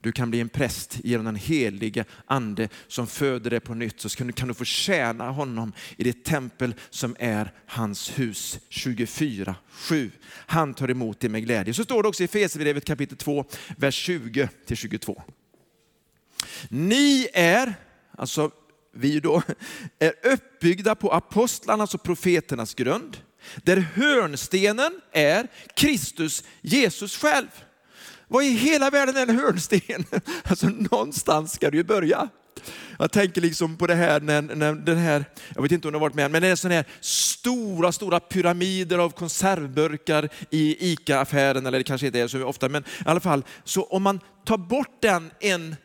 du 0.00 0.12
kan 0.12 0.30
bli 0.30 0.40
en 0.40 0.48
präst 0.48 0.98
genom 1.04 1.26
den 1.26 1.36
heliga 1.36 2.04
ande 2.26 2.68
som 2.88 3.06
föder 3.06 3.50
dig 3.50 3.60
på 3.60 3.74
nytt. 3.74 4.00
Så 4.00 4.08
kan 4.32 4.48
du 4.48 4.54
få 4.54 4.64
tjäna 4.64 5.30
honom 5.30 5.72
i 5.96 6.04
det 6.04 6.24
tempel 6.24 6.74
som 6.90 7.16
är 7.18 7.52
hans 7.66 8.18
hus 8.18 8.58
24, 8.68 9.54
7. 9.70 10.10
Han 10.30 10.74
tar 10.74 10.90
emot 10.90 11.20
det 11.20 11.28
med 11.28 11.44
glädje. 11.44 11.74
Så 11.74 11.84
står 11.84 12.02
det 12.02 12.08
också 12.08 12.22
i 12.22 12.24
Efesierbrevet 12.24 12.84
kapitel 12.84 13.16
2, 13.16 13.44
vers 13.76 14.08
20-22. 14.08 15.22
Ni 16.68 17.28
är, 17.32 17.74
alltså 18.18 18.50
vi 18.94 19.20
då, 19.20 19.42
är 19.98 20.12
uppbyggda 20.32 20.94
på 20.94 21.12
apostlarnas 21.12 21.94
och 21.94 22.02
profeternas 22.02 22.74
grund 22.74 23.16
där 23.62 23.76
hörnstenen 23.76 25.00
är 25.12 25.48
Kristus, 25.74 26.44
Jesus 26.60 27.16
själv. 27.16 27.48
Vad 28.28 28.44
i 28.44 28.50
hela 28.50 28.90
världen 28.90 29.16
är 29.16 29.22
en 29.22 29.38
hörnsten? 29.38 30.04
Alltså 30.44 30.68
någonstans 30.68 31.52
ska 31.52 31.70
det 31.70 31.76
ju 31.76 31.84
börja. 31.84 32.28
Jag 32.98 33.12
tänker 33.12 33.40
liksom 33.40 33.76
på 33.76 33.86
det 33.86 33.94
här 33.94 34.20
när, 34.20 34.42
när 34.42 34.72
den 34.72 34.96
här, 34.96 35.24
jag 35.54 35.62
vet 35.62 35.72
inte 35.72 35.88
om 35.88 35.92
du 35.92 35.98
har 35.98 36.00
varit 36.00 36.14
med, 36.14 36.30
men 36.30 36.42
det 36.42 36.48
är 36.48 36.56
sådana 36.56 36.74
här 36.74 36.84
stora, 37.00 37.92
stora 37.92 38.20
pyramider 38.20 38.98
av 38.98 39.10
konservburkar 39.10 40.28
i 40.50 40.92
ICA-affären, 40.92 41.66
eller 41.66 41.78
det 41.78 41.84
kanske 41.84 42.06
inte 42.06 42.20
är 42.20 42.28
så 42.28 42.44
ofta, 42.44 42.68
men 42.68 42.82
i 42.82 42.86
alla 43.04 43.20
fall, 43.20 43.44
så 43.64 43.82
om 43.84 44.02
man 44.02 44.20
tar 44.44 44.58
bort 44.58 45.02
den, 45.02 45.30
en 45.40 45.76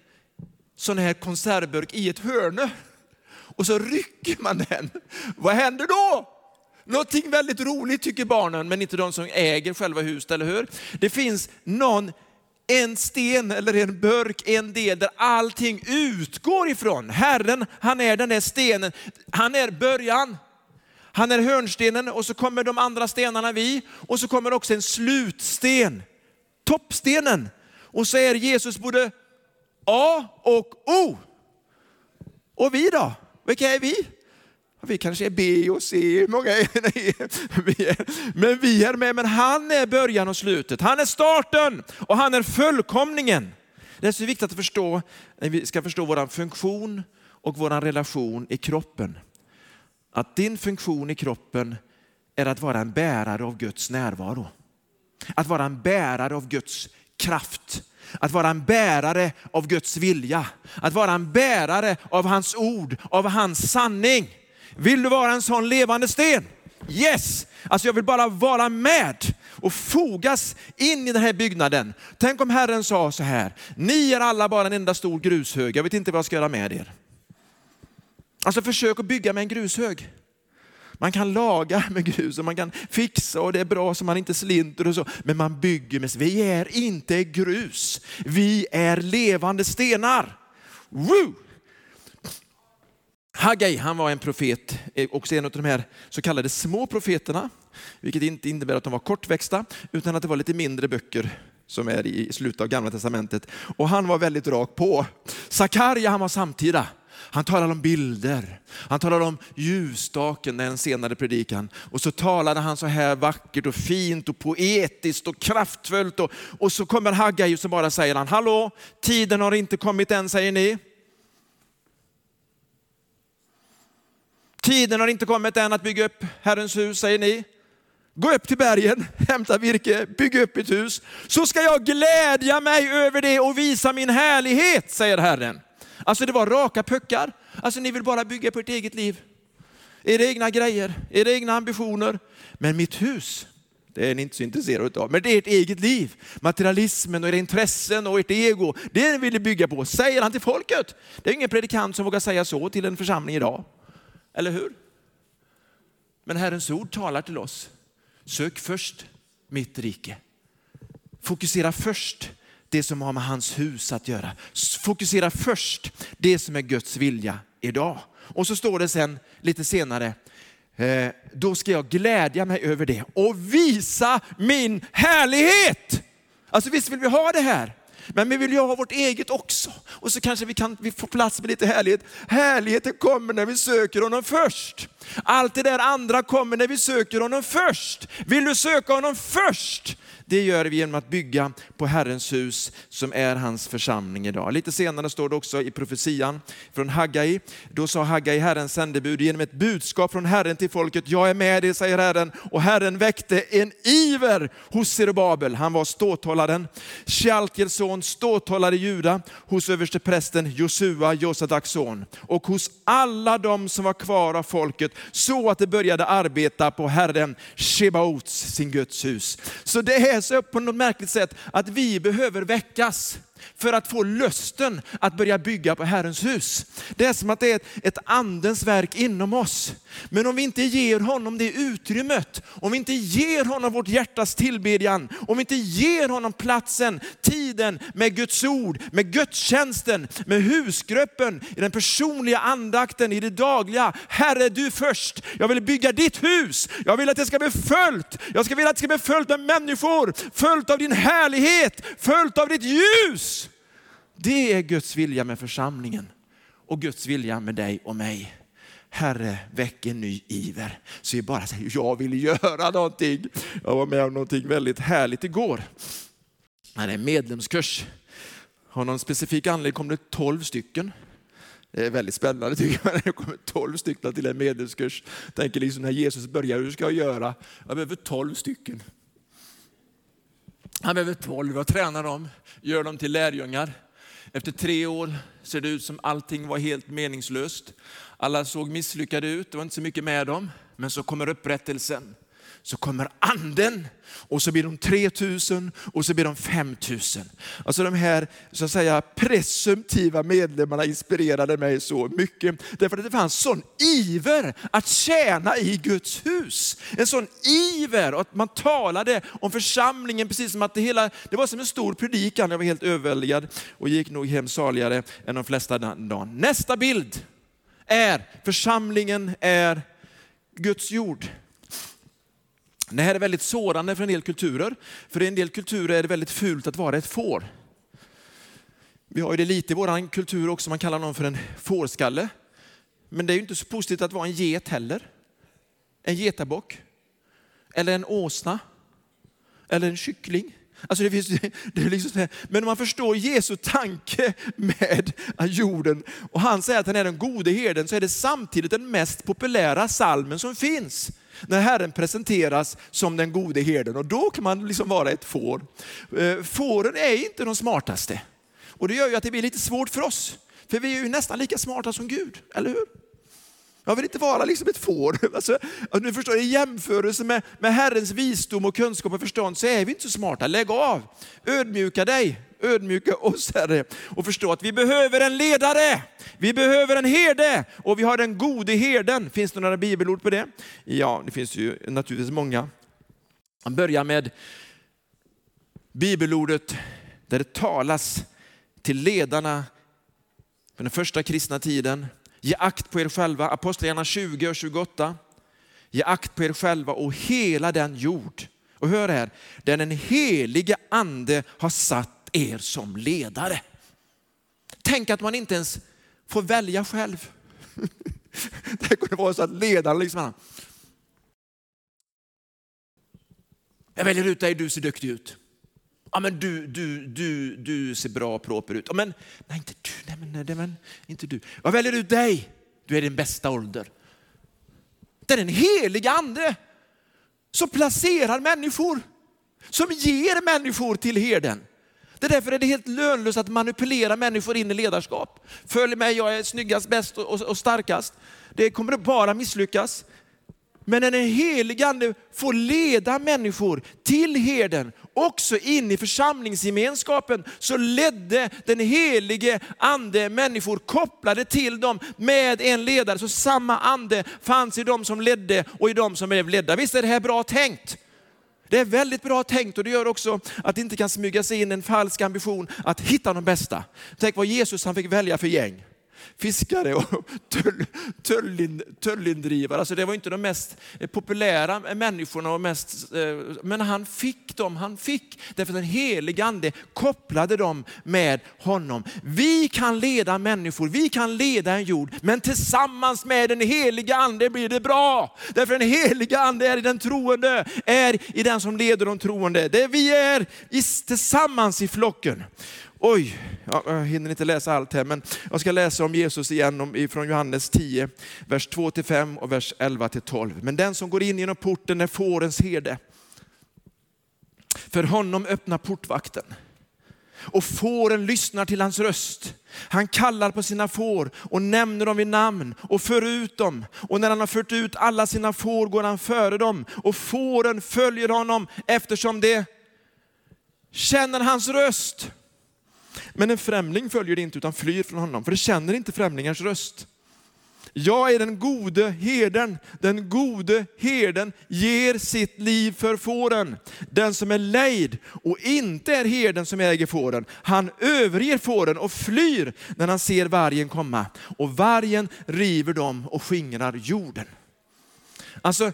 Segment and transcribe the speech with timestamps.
[0.83, 2.69] sån här konservburk i ett hörne,
[3.55, 4.89] och så rycker man den,
[5.37, 6.29] vad händer då?
[6.85, 10.67] Någonting väldigt roligt tycker barnen, men inte de som äger själva huset, eller hur?
[10.99, 12.11] Det finns någon,
[12.67, 17.09] en sten eller en burk, en del där allting utgår ifrån.
[17.09, 18.91] Herren, han är den där stenen,
[19.31, 20.37] han är början.
[21.15, 24.81] Han är hörnstenen och så kommer de andra stenarna vi och så kommer också en
[24.81, 26.03] slutsten,
[26.63, 27.49] toppstenen.
[27.81, 29.11] Och så är Jesus både
[29.85, 31.17] A och O.
[32.55, 33.13] Och vi då?
[33.45, 33.95] Vilka är vi?
[34.81, 39.15] Vi kanske är B och C, många är, men vi är med.
[39.15, 40.81] Men han är början och slutet.
[40.81, 43.53] Han är starten och han är fullkomningen.
[43.99, 45.01] Det är så viktigt att förstå,
[45.41, 49.17] när vi ska förstå vår funktion och vår relation i kroppen.
[50.13, 51.75] Att din funktion i kroppen
[52.35, 54.47] är att vara en bärare av Guds närvaro.
[55.35, 57.83] Att vara en bärare av Guds kraft.
[58.20, 60.46] Att vara en bärare av Guds vilja.
[60.75, 64.29] Att vara en bärare av hans ord, av hans sanning.
[64.77, 66.48] Vill du vara en sån levande sten?
[66.89, 67.48] Yes!
[67.67, 71.93] Alltså jag vill bara vara med och fogas in i den här byggnaden.
[72.17, 75.84] Tänk om Herren sa så här, ni är alla bara en enda stor grushög, jag
[75.84, 76.93] vet inte vad jag ska göra med er.
[78.46, 80.10] Alltså försök att bygga med en grushög.
[81.03, 84.17] Man kan laga med grus och man kan fixa och det är bra så man
[84.17, 85.05] inte slinter och så.
[85.24, 90.38] Men man bygger med, vi är inte grus, vi är levande stenar.
[90.89, 91.33] Woo!
[93.38, 97.50] Haggai, han var en profet, eh, också en av de här så kallade små profeterna,
[98.00, 101.88] vilket inte innebär att de var kortväxta, utan att det var lite mindre böcker som
[101.88, 103.48] är i slutet av gamla testamentet.
[103.77, 105.05] Och han var väldigt rak på.
[105.50, 106.88] Sakarja, han var samtida.
[107.33, 111.69] Han talade om bilder, han talade om ljusstaken, den senare predikan.
[111.75, 116.19] Och så talade han så här vackert och fint och poetiskt och kraftfullt.
[116.19, 118.71] Och, och så kommer Hagai och så bara säger han, hallå,
[119.01, 120.77] tiden har inte kommit än säger ni.
[124.61, 127.43] Tiden har inte kommit än att bygga upp Herrens hus, säger ni.
[128.15, 131.01] Gå upp till bergen, hämta virke, bygg upp ett hus.
[131.27, 135.59] Så ska jag glädja mig över det och visa min härlighet, säger Herren.
[136.05, 137.31] Alltså det var raka puckar.
[137.55, 139.22] Alltså ni vill bara bygga på ert eget liv.
[140.03, 142.19] Era egna grejer, era egna ambitioner.
[142.53, 143.48] Men mitt hus,
[143.88, 145.12] det är ni inte så intresserade av.
[145.12, 146.15] Men det är ert eget liv.
[146.41, 149.86] Materialismen och era intressen och ert ego, det vill ni bygga på.
[149.86, 150.95] Säger han till folket.
[151.24, 153.63] Det är ingen predikant som vågar säga så till en församling idag.
[154.33, 154.74] Eller hur?
[156.24, 157.69] Men Herrens ord talar till oss.
[158.25, 159.05] Sök först
[159.48, 160.17] mitt rike.
[161.22, 162.31] Fokusera först
[162.74, 164.32] det som har med hans hus att göra.
[164.82, 168.00] Fokusera först det som är Guds vilja idag.
[168.15, 170.13] Och så står det sen lite senare,
[170.75, 176.03] eh, då ska jag glädja mig över det och visa min härlighet.
[176.50, 177.74] Alltså visst vill vi ha det här?
[178.08, 179.72] Men vi vill ju ha vårt eget också.
[179.88, 182.01] Och så kanske vi kan vi får plats med lite härlighet.
[182.27, 184.88] Härligheten kommer när vi söker honom först.
[185.24, 188.08] Allt det där andra kommer när vi söker honom först.
[188.25, 189.98] Vill du söka honom först?
[190.25, 194.53] Det gör vi genom att bygga på Herrens hus som är hans församling idag.
[194.53, 196.42] Lite senare står det också i profetian
[196.74, 197.39] från Haggai.
[197.72, 201.03] Då sa Haggai, Herrens sändebud, genom ett budskap från Herren till folket.
[201.08, 202.32] Jag är med dig, säger Herren.
[202.51, 205.56] Och Herren väckte en iver hos Zerubabel.
[205.56, 206.68] Han var ståthållaren.
[207.06, 212.06] Shealtiels son, ståthållare i Juda, hos översteprästen Josua, Josadaks son.
[212.20, 216.88] Och hos alla de som var kvar av folket, så att de började arbeta på
[216.88, 219.38] Herren Shebaots, sin Guds hus.
[219.63, 223.17] Så det är så på något märkligt sätt att vi behöver väckas
[223.57, 226.65] för att få lusten att börja bygga på Herrens hus.
[226.95, 229.73] Det är som att det är ett, andens verk inom oss.
[230.09, 234.35] Men om vi inte ger honom det utrymmet, om vi inte ger honom vårt hjärtas
[234.35, 241.41] tillbedjan, om vi inte ger honom platsen, tiden med Guds ord, med gudstjänsten, med husgruppen,
[241.55, 243.93] i den personliga andakten, i det dagliga.
[244.07, 246.69] Herre du först, jag vill bygga ditt hus.
[246.85, 248.17] Jag vill att det ska bli följt.
[248.33, 252.38] Jag ska vilja att det ska bli följt med människor, följt av din härlighet, följt
[252.38, 253.32] av ditt ljus.
[254.15, 256.07] Det är Guds vilja med församlingen
[256.67, 258.35] och Guds vilja med dig och mig.
[258.89, 260.79] Herre, väck en ny iver.
[261.01, 263.25] Så vi bara säger, jag vill göra någonting.
[263.63, 265.63] Jag var med om någonting väldigt härligt igår.
[266.75, 267.85] Det är en medlemskurs.
[268.69, 270.91] Av någon specifik anledning kom det 12 stycken.
[271.71, 275.03] Det är väldigt spännande tycker jag, det kommer 12 stycken till en medlemskurs.
[275.33, 277.35] Tänker liksom när Jesus börjar, hur ska jag göra?
[277.67, 278.83] Jag behöver 12 stycken.
[280.82, 282.30] Han behöver tolv och tränar dem,
[282.62, 283.74] gör dem till lärjungar.
[284.32, 287.74] Efter tre år ser det ut som allting var helt meningslöst.
[288.18, 290.51] Alla såg misslyckade ut, det var inte så mycket med dem.
[290.75, 292.15] Men så kommer upprättelsen
[292.63, 297.29] så kommer anden och så blir de 3000 och så blir de 5000.
[297.65, 302.55] Alltså de här så att säga, presumtiva medlemmarna inspirerade mig så mycket.
[302.79, 306.77] Därför att det fanns sån iver att tjäna i Guds hus.
[306.98, 307.27] En sån
[307.75, 311.60] iver och att man talade om församlingen precis som att det hela, det var som
[311.60, 312.51] en stor predikan.
[312.51, 316.38] Jag var helt överväldigad och gick nog hem saligare än de flesta den dagen.
[316.38, 317.25] Nästa bild
[317.86, 319.82] är församlingen är
[320.55, 321.27] Guds jord.
[322.89, 324.75] Det här är väldigt sårande för en del kulturer.
[325.09, 327.43] För i en del kulturer är det väldigt fult att vara ett får.
[329.07, 332.29] Vi har ju det lite i vår kultur också, man kallar någon för en fårskalle.
[333.09, 335.09] Men det är ju inte så positivt att vara en get heller.
[336.03, 336.81] En getabock.
[337.74, 338.59] Eller en åsna.
[339.69, 340.55] Eller en kyckling.
[340.89, 341.27] Alltså det finns,
[341.74, 346.87] det är liksom men om man förstår Jesu tanke med jorden och han säger att
[346.87, 351.11] han är den gode herden så är det samtidigt den mest populära salmen som finns
[351.48, 355.61] när Herren presenteras som den gode herden och då kan man liksom vara ett får.
[356.17, 358.22] Eh, fåren är inte de smartaste
[358.67, 360.37] och det gör ju att det blir lite svårt för oss.
[360.69, 362.85] För vi är ju nästan lika smarta som Gud, eller hur?
[363.85, 365.17] Jag vill inte vara liksom ett får.
[365.35, 365.57] Alltså,
[366.01, 369.91] nu förstår, I jämförelse med, med Herrens visdom och kunskap och förstånd så är vi
[369.91, 370.48] inte så smarta.
[370.48, 371.01] Lägg av,
[371.46, 376.03] ödmjuka dig, ödmjuka oss Herre och förstå att vi behöver en ledare.
[376.37, 379.29] Vi behöver en herde och vi har den gode herden.
[379.29, 380.47] Finns det några bibelord på det?
[380.83, 382.69] Ja, det finns ju naturligtvis många.
[383.63, 384.31] Man börjar med
[385.91, 386.75] bibelordet
[387.27, 388.23] där det talas
[388.81, 389.63] till ledarna
[390.75, 392.05] för den första kristna tiden.
[392.41, 395.15] Ge akt på er själva, Apostlagärningarna 20 och 28.
[395.91, 398.47] Ge akt på er själva och hela den jord.
[398.73, 399.29] Och hör här,
[399.63, 403.61] där den helige ande har satt er som ledare.
[404.81, 405.79] Tänk att man inte ens
[406.27, 407.29] får välja själv.
[408.79, 410.33] Det kunde vara så att ledaren liksom,
[413.96, 415.37] jag väljer ut dig, du ser duktig ut.
[416.11, 418.85] Ja, men du, du, du, du ser bra och proper ut.
[418.87, 419.13] Ja, men,
[419.48, 419.89] nej, inte du.
[420.07, 421.39] Nej, men, nej, men, inte du.
[421.63, 422.50] Jag väljer ut dig.
[422.85, 423.89] Du är din bästa ålder.
[425.25, 426.55] Det är den heliga ande
[427.51, 429.00] som placerar människor,
[429.69, 431.61] som ger människor till herden.
[432.24, 435.48] Det är därför är det helt lönlöst att manipulera människor in i ledarskap.
[435.68, 438.14] Följ mig, jag är snyggast, bäst och, och, och starkast.
[438.53, 440.05] Det kommer bara misslyckas.
[440.86, 447.77] Men när den helige ande får leda människor till herden, också in i församlingsgemenskapen, så
[447.77, 453.20] ledde den helige ande människor kopplade till dem med en ledare.
[453.20, 456.75] Så samma ande fanns i dem som ledde och i dem som blev ledda.
[456.75, 457.98] Visst är det här bra tänkt?
[458.74, 461.62] Det är väldigt bra tänkt och det gör också att det inte kan smyga sig
[461.62, 463.83] in en falsk ambition att hitta de bästa.
[464.18, 465.83] Tänk vad Jesus han fick välja för gäng
[466.38, 467.25] fiskare och
[469.00, 469.79] tullindrivare.
[469.79, 472.51] Alltså det var inte de mest eh, populära människorna.
[472.51, 475.40] Och mest, eh, men han fick dem han fick.
[475.55, 479.03] Därför att den helige ande kopplade dem med honom.
[479.24, 484.50] Vi kan leda människor, vi kan leda en jord, men tillsammans med den helige ande
[484.50, 485.38] blir det bra.
[485.53, 489.68] Därför den helige ande är i den troende, är i den som leder de troende.
[489.68, 490.46] Det vi är
[491.05, 492.44] tillsammans i flocken.
[493.05, 497.27] Oj, jag hinner inte läsa allt här, men jag ska läsa om Jesus igen från
[497.27, 498.09] Johannes 10,
[498.48, 500.59] vers 2-5 och vers 11-12.
[500.61, 502.98] Men den som går in genom porten är fårens herde.
[504.75, 506.44] För honom öppnar portvakten.
[507.35, 509.53] Och fåren lyssnar till hans röst.
[509.89, 513.85] Han kallar på sina får och nämner dem vid namn och för ut dem.
[514.09, 516.85] Och när han har fört ut alla sina får går han före dem.
[517.03, 519.66] Och fåren följer honom eftersom de
[520.92, 522.31] känner hans röst.
[523.33, 526.61] Men en främling följer det inte utan flyr från honom, för det känner inte främlingars
[526.61, 527.07] röst.
[527.93, 529.77] Jag är den gode herden.
[529.99, 533.75] Den gode herden ger sitt liv för fåren.
[534.09, 539.11] Den som är lejd och inte är herden som äger fåren, han överger fåren och
[539.11, 541.25] flyr när han ser vargen komma.
[541.57, 544.45] Och vargen river dem och skingrar jorden.
[545.61, 545.91] Alltså,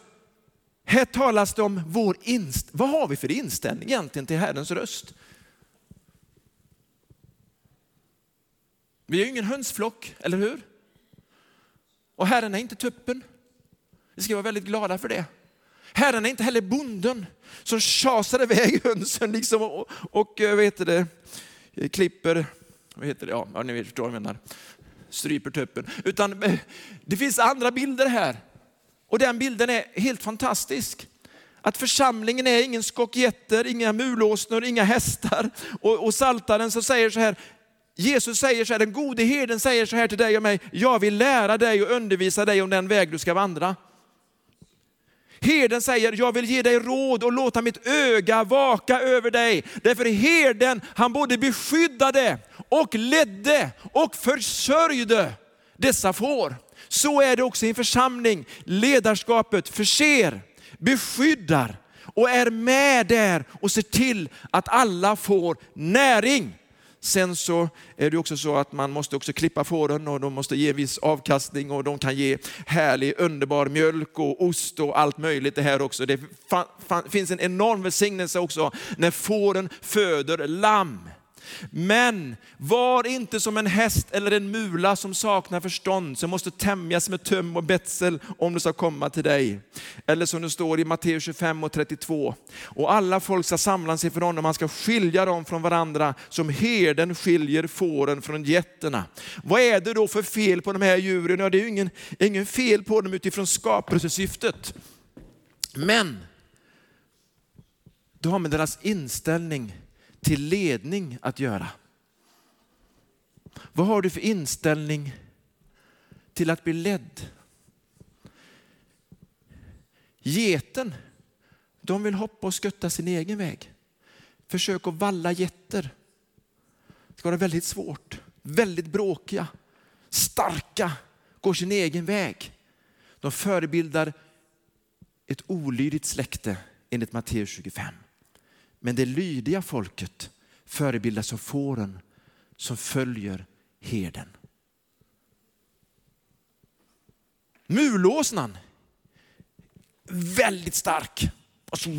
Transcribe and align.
här 0.85 1.05
talas 1.05 1.53
det 1.53 1.61
om 1.61 1.81
vår 1.87 2.17
inst 2.21 2.67
vad 2.71 2.89
har 2.89 3.07
vi 3.07 3.15
för 3.15 3.31
inställning 3.31 3.89
egentligen 3.89 4.25
till 4.25 4.37
Herrens 4.37 4.71
röst? 4.71 5.13
Vi 9.11 9.21
är 9.21 9.23
ju 9.23 9.29
ingen 9.29 9.45
hönsflock, 9.45 10.15
eller 10.19 10.37
hur? 10.37 10.61
Och 12.15 12.27
Herren 12.27 12.55
är 12.55 12.59
inte 12.59 12.75
tuppen. 12.75 13.23
Vi 14.15 14.23
ska 14.23 14.35
vara 14.35 14.43
väldigt 14.43 14.63
glada 14.63 14.97
för 14.97 15.09
det. 15.09 15.25
Herren 15.93 16.25
är 16.25 16.29
inte 16.29 16.43
heller 16.43 16.61
bonden 16.61 17.25
som 17.63 17.79
tjasar 17.79 18.43
iväg 18.43 18.81
hönsen 18.83 19.31
liksom 19.31 19.61
och, 19.61 19.89
och 20.11 20.41
eh, 20.41 20.55
vad 20.55 20.63
heter 20.63 20.85
det, 20.85 21.89
klipper, 21.89 22.45
vad 22.95 23.07
heter 23.07 23.25
det, 23.25 23.31
ja, 23.31 23.63
ni 23.63 23.83
förstår 23.83 24.03
vad 24.03 24.15
jag 24.15 24.21
menar, 24.21 24.37
stryper 25.09 25.51
tuppen. 25.51 25.87
Utan 26.03 26.43
eh, 26.43 26.59
det 27.05 27.17
finns 27.17 27.39
andra 27.39 27.71
bilder 27.71 28.05
här. 28.05 28.37
Och 29.07 29.19
den 29.19 29.39
bilden 29.39 29.69
är 29.69 29.99
helt 29.99 30.23
fantastisk. 30.23 31.07
Att 31.61 31.77
församlingen 31.77 32.47
är 32.47 32.63
ingen 32.63 32.83
skock 32.83 33.15
inga 33.65 33.93
mulåsnor, 33.93 34.63
inga 34.63 34.83
hästar. 34.83 35.49
Och, 35.81 36.05
och 36.05 36.13
saltaren 36.13 36.71
så 36.71 36.81
säger 36.81 37.09
så 37.09 37.19
här, 37.19 37.35
Jesus 37.99 38.39
säger 38.39 38.65
så 38.65 38.73
här, 38.73 38.79
den 38.79 38.93
gode 38.93 39.23
herden 39.23 39.59
säger 39.59 39.85
så 39.85 39.95
här 39.95 40.07
till 40.07 40.17
dig 40.17 40.37
och 40.37 40.43
mig, 40.43 40.59
jag 40.71 40.99
vill 40.99 41.17
lära 41.17 41.57
dig 41.57 41.83
och 41.83 41.91
undervisa 41.91 42.45
dig 42.45 42.61
om 42.61 42.69
den 42.69 42.87
väg 42.87 43.11
du 43.11 43.17
ska 43.17 43.33
vandra. 43.33 43.75
Herden 45.41 45.81
säger, 45.81 46.13
jag 46.17 46.33
vill 46.33 46.45
ge 46.45 46.61
dig 46.61 46.79
råd 46.79 47.23
och 47.23 47.33
låta 47.33 47.61
mitt 47.61 47.87
öga 47.87 48.43
vaka 48.43 48.99
över 48.99 49.31
dig. 49.31 49.63
Därför 49.83 50.05
herden, 50.05 50.81
han 50.95 51.13
både 51.13 51.37
beskyddade 51.37 52.37
och 52.69 52.95
ledde 52.95 53.69
och 53.93 54.15
försörjde 54.15 55.33
dessa 55.77 56.13
får. 56.13 56.55
Så 56.87 57.21
är 57.21 57.35
det 57.35 57.43
också 57.43 57.65
i 57.65 57.69
en 57.69 57.75
församling. 57.75 58.45
Ledarskapet 58.63 59.69
förser, 59.69 60.41
beskyddar 60.77 61.77
och 62.03 62.29
är 62.29 62.49
med 62.49 63.07
där 63.07 63.43
och 63.61 63.71
ser 63.71 63.81
till 63.81 64.29
att 64.51 64.69
alla 64.69 65.15
får 65.15 65.57
näring. 65.73 66.58
Sen 67.01 67.35
så 67.35 67.69
är 67.97 68.09
det 68.09 68.17
också 68.17 68.37
så 68.37 68.55
att 68.55 68.71
man 68.71 68.91
måste 68.91 69.15
också 69.15 69.33
klippa 69.33 69.63
fåren 69.63 70.07
och 70.07 70.19
de 70.19 70.33
måste 70.33 70.55
ge 70.55 70.73
viss 70.73 70.97
avkastning 70.97 71.71
och 71.71 71.83
de 71.83 71.99
kan 71.99 72.15
ge 72.15 72.37
härlig 72.65 73.13
underbar 73.17 73.65
mjölk 73.65 74.19
och 74.19 74.43
ost 74.43 74.79
och 74.79 74.99
allt 74.99 75.17
möjligt 75.17 75.55
det 75.55 75.61
här 75.61 75.81
också. 75.81 76.05
Det 76.05 76.19
finns 77.09 77.31
en 77.31 77.39
enorm 77.39 77.83
välsignelse 77.83 78.39
också 78.39 78.71
när 78.97 79.11
fåren 79.11 79.69
föder 79.81 80.47
lamm. 80.47 80.99
Men 81.71 82.35
var 82.57 83.07
inte 83.07 83.39
som 83.39 83.57
en 83.57 83.67
häst 83.67 84.07
eller 84.11 84.31
en 84.31 84.51
mula 84.51 84.95
som 84.95 85.15
saknar 85.15 85.59
förstånd, 85.59 86.17
som 86.17 86.29
måste 86.29 86.51
tämjas 86.51 87.09
med 87.09 87.23
töm 87.23 87.57
och 87.57 87.63
betsel 87.63 88.19
om 88.37 88.53
det 88.53 88.59
ska 88.59 88.73
komma 88.73 89.09
till 89.09 89.23
dig. 89.23 89.59
Eller 90.05 90.25
som 90.25 90.41
det 90.41 90.49
står 90.49 90.79
i 90.79 90.85
Matteus 90.85 91.23
25 91.23 91.63
och 91.63 91.71
32. 91.71 92.35
Och 92.63 92.93
alla 92.93 93.19
folk 93.19 93.45
ska 93.45 93.57
samlas 93.57 94.03
inför 94.03 94.21
honom, 94.21 94.43
man 94.43 94.53
ska 94.53 94.67
skilja 94.67 95.25
dem 95.25 95.45
från 95.45 95.61
varandra 95.61 96.13
som 96.29 96.49
herden 96.49 97.15
skiljer 97.15 97.67
fåren 97.67 98.21
från 98.21 98.43
getterna. 98.43 99.05
Vad 99.43 99.61
är 99.61 99.81
det 99.81 99.93
då 99.93 100.07
för 100.07 100.23
fel 100.23 100.61
på 100.61 100.73
de 100.73 100.81
här 100.81 100.97
djuren? 100.97 101.39
Ja, 101.39 101.49
det 101.49 101.57
är 101.57 101.61
ju 101.61 101.67
ingen, 101.69 101.89
ingen 102.19 102.45
fel 102.45 102.83
på 102.83 103.01
dem 103.01 103.13
utifrån 103.13 103.47
skapelsesyftet. 103.47 104.73
Men 105.75 106.17
det 108.19 108.29
har 108.29 108.39
med 108.39 108.51
deras 108.51 108.79
inställning 108.81 109.75
till 110.21 110.41
ledning 110.41 111.17
att 111.21 111.39
göra. 111.39 111.67
Vad 113.73 113.87
har 113.87 114.01
du 114.01 114.09
för 114.09 114.21
inställning 114.21 115.15
till 116.33 116.49
att 116.49 116.63
bli 116.63 116.73
ledd? 116.73 117.29
Geten, 120.19 120.93
de 121.81 122.03
vill 122.03 122.13
hoppa 122.13 122.47
och 122.47 122.55
skutta 122.55 122.89
sin 122.89 123.07
egen 123.07 123.37
väg. 123.37 123.73
Försök 124.47 124.87
att 124.87 124.93
valla 124.93 125.31
getter. 125.31 125.89
Det 127.07 127.19
ska 127.19 127.29
vara 127.29 127.37
väldigt 127.37 127.63
svårt, 127.63 128.21
väldigt 128.41 128.87
bråkiga, 128.87 129.47
starka, 130.09 130.91
går 131.41 131.53
sin 131.53 131.71
egen 131.71 132.05
väg. 132.05 132.53
De 133.19 133.31
förebildar 133.31 134.13
ett 135.27 135.43
olydigt 135.47 136.05
släkte 136.05 136.57
enligt 136.89 137.11
Matteus 137.11 137.49
25. 137.49 137.93
Men 138.79 138.95
det 138.95 139.05
lydiga 139.05 139.61
folket 139.61 140.29
förebildas 140.65 141.33
av 141.33 141.37
fåren 141.37 141.99
som 142.55 142.77
följer 142.77 143.45
herden. 143.79 144.29
Mulåsnan, 147.67 148.57
väldigt 150.11 150.75
stark. 150.75 151.29
Alltså, 151.69 151.89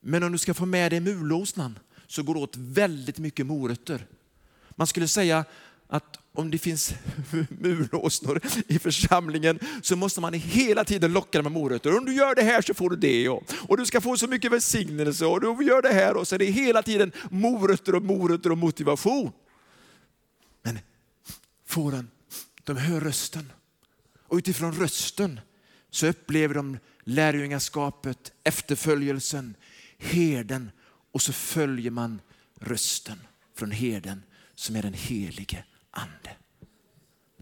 Men 0.00 0.22
om 0.22 0.32
du 0.32 0.38
ska 0.38 0.54
få 0.54 0.66
med 0.66 0.92
dig 0.92 1.00
mulåsnan 1.00 1.78
så 2.06 2.22
går 2.22 2.34
det 2.34 2.40
åt 2.40 2.56
väldigt 2.56 3.18
mycket 3.18 3.46
morötter. 3.46 4.06
Man 4.70 4.86
skulle 4.86 5.08
säga 5.08 5.44
att 5.88 6.18
om 6.32 6.50
det 6.50 6.58
finns 6.58 6.94
mulåsnor 7.48 8.40
i 8.66 8.78
församlingen 8.78 9.58
så 9.82 9.96
måste 9.96 10.20
man 10.20 10.34
hela 10.34 10.84
tiden 10.84 11.12
locka 11.12 11.38
dem 11.38 11.52
med 11.52 11.62
morötter. 11.62 11.98
Om 11.98 12.04
du 12.04 12.14
gör 12.14 12.34
det 12.34 12.42
här 12.42 12.62
så 12.62 12.74
får 12.74 12.90
du 12.90 12.96
det 12.96 13.28
och, 13.28 13.42
och 13.68 13.76
du 13.76 13.86
ska 13.86 14.00
få 14.00 14.16
så 14.16 14.26
mycket 14.26 14.52
välsignelse 14.52 15.26
och 15.26 15.40
du 15.40 15.66
gör 15.66 15.82
det 15.82 15.92
här 15.92 16.16
och 16.16 16.28
så 16.28 16.34
är 16.34 16.38
det 16.38 16.44
hela 16.44 16.82
tiden 16.82 17.12
morötter 17.30 17.94
och 17.94 18.02
morötter 18.02 18.52
och 18.52 18.58
motivation. 18.58 19.32
Men 20.62 20.78
fåren, 21.66 22.10
de 22.64 22.76
hör 22.76 23.00
rösten 23.00 23.52
och 24.26 24.36
utifrån 24.36 24.72
rösten 24.72 25.40
så 25.90 26.06
upplever 26.06 26.54
de 26.54 26.78
lärjungaskapet, 27.04 28.32
efterföljelsen, 28.44 29.54
herden 29.98 30.70
och 31.12 31.22
så 31.22 31.32
följer 31.32 31.90
man 31.90 32.20
rösten 32.60 33.18
från 33.56 33.70
herden 33.70 34.22
som 34.54 34.76
är 34.76 34.82
den 34.82 34.94
helige 34.94 35.64
ande. 35.90 36.30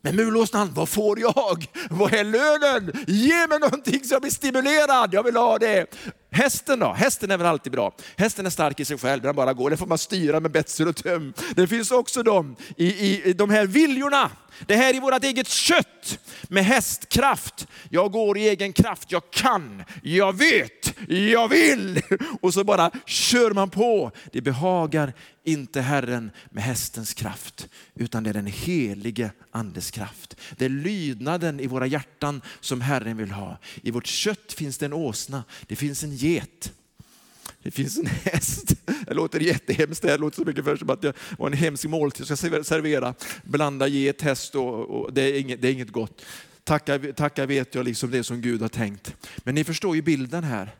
Men 0.06 0.16
mulåsnan, 0.16 0.70
vad 0.74 0.88
får 0.88 1.20
jag? 1.20 1.66
Vad 1.90 2.14
är 2.14 2.24
lönen? 2.24 3.04
Ge 3.06 3.46
mig 3.46 3.58
någonting 3.58 4.04
så 4.04 4.14
jag 4.14 4.22
blir 4.22 4.32
stimulerad. 4.32 5.14
Jag 5.14 5.22
vill 5.22 5.36
ha 5.36 5.58
det. 5.58 5.86
Hästen 6.30 6.78
då? 6.78 6.92
Hästen 6.92 7.30
är 7.30 7.36
väl 7.36 7.46
alltid 7.46 7.72
bra. 7.72 7.96
Hästen 8.16 8.46
är 8.46 8.50
stark 8.50 8.80
i 8.80 8.84
sig 8.84 8.98
själv, 8.98 9.22
den 9.22 9.36
bara 9.36 9.52
går. 9.52 9.70
Den 9.70 9.78
får 9.78 9.86
man 9.86 9.98
styra 9.98 10.40
med 10.40 10.50
betsel 10.50 10.88
och 10.88 10.96
töm. 10.96 11.32
Det 11.56 11.66
finns 11.66 11.90
också 11.90 12.22
de 12.22 12.56
i, 12.76 12.86
i, 12.86 13.22
i 13.24 13.32
de 13.32 13.50
här 13.50 13.66
viljorna. 13.66 14.30
Det 14.66 14.74
här 14.74 14.94
är 14.94 15.00
vårt 15.00 15.24
eget 15.24 15.48
kött 15.48 16.18
med 16.48 16.64
hästkraft. 16.64 17.66
Jag 17.90 18.12
går 18.12 18.38
i 18.38 18.48
egen 18.48 18.72
kraft, 18.72 19.12
jag 19.12 19.30
kan, 19.30 19.84
jag 20.02 20.38
vet, 20.38 20.94
jag 21.08 21.48
vill. 21.48 22.00
Och 22.40 22.54
så 22.54 22.64
bara 22.64 22.90
kör 23.06 23.50
man 23.50 23.70
på. 23.70 24.10
Det 24.32 24.40
behagar 24.40 25.12
inte 25.46 25.80
Herren 25.80 26.30
med 26.50 26.64
hästens 26.64 27.14
kraft, 27.14 27.68
utan 27.94 28.24
det 28.24 28.30
är 28.30 28.34
den 28.34 28.46
helige 28.46 29.30
andes 29.50 29.90
kraft. 29.90 30.36
Det 30.56 30.64
är 30.64 30.68
lydnaden 30.68 31.60
i 31.60 31.66
våra 31.66 31.86
hjärtan 31.86 32.42
som 32.60 32.80
Herren 32.80 33.16
vill 33.16 33.30
ha. 33.30 33.58
I 33.82 33.90
vårt 33.90 34.06
kött 34.06 34.52
finns 34.52 34.78
det 34.78 34.86
en 34.86 34.92
åsna, 34.92 35.44
det 35.66 35.76
finns 35.76 36.04
en 36.04 36.16
get. 36.16 36.72
Det 37.62 37.70
finns 37.70 37.98
en 37.98 38.06
häst. 38.06 38.74
Det 39.06 39.14
låter 39.14 39.40
jättehemskt, 39.40 40.02
det 40.02 40.18
låter 40.18 40.36
så 40.36 40.44
mycket 40.44 40.64
för 40.64 40.76
som 40.76 40.90
att 40.90 41.02
det 41.02 41.12
var 41.38 41.46
en 41.46 41.52
hemsk 41.52 41.84
måltid 41.84 42.26
jag 42.30 42.38
ska 42.38 42.64
servera. 42.64 43.14
Blanda 43.44 43.86
get, 43.86 44.22
häst 44.22 44.54
och, 44.54 44.80
och 44.90 45.12
det, 45.12 45.22
är 45.22 45.40
inget, 45.40 45.62
det 45.62 45.68
är 45.68 45.72
inget 45.72 45.92
gott. 45.92 46.24
Tacka, 46.64 46.98
tacka 46.98 47.46
vet 47.46 47.74
jag 47.74 47.84
liksom 47.84 48.10
det 48.10 48.24
som 48.24 48.40
Gud 48.40 48.62
har 48.62 48.68
tänkt. 48.68 49.14
Men 49.38 49.54
ni 49.54 49.64
förstår 49.64 49.96
ju 49.96 50.02
bilden 50.02 50.44
här. 50.44 50.74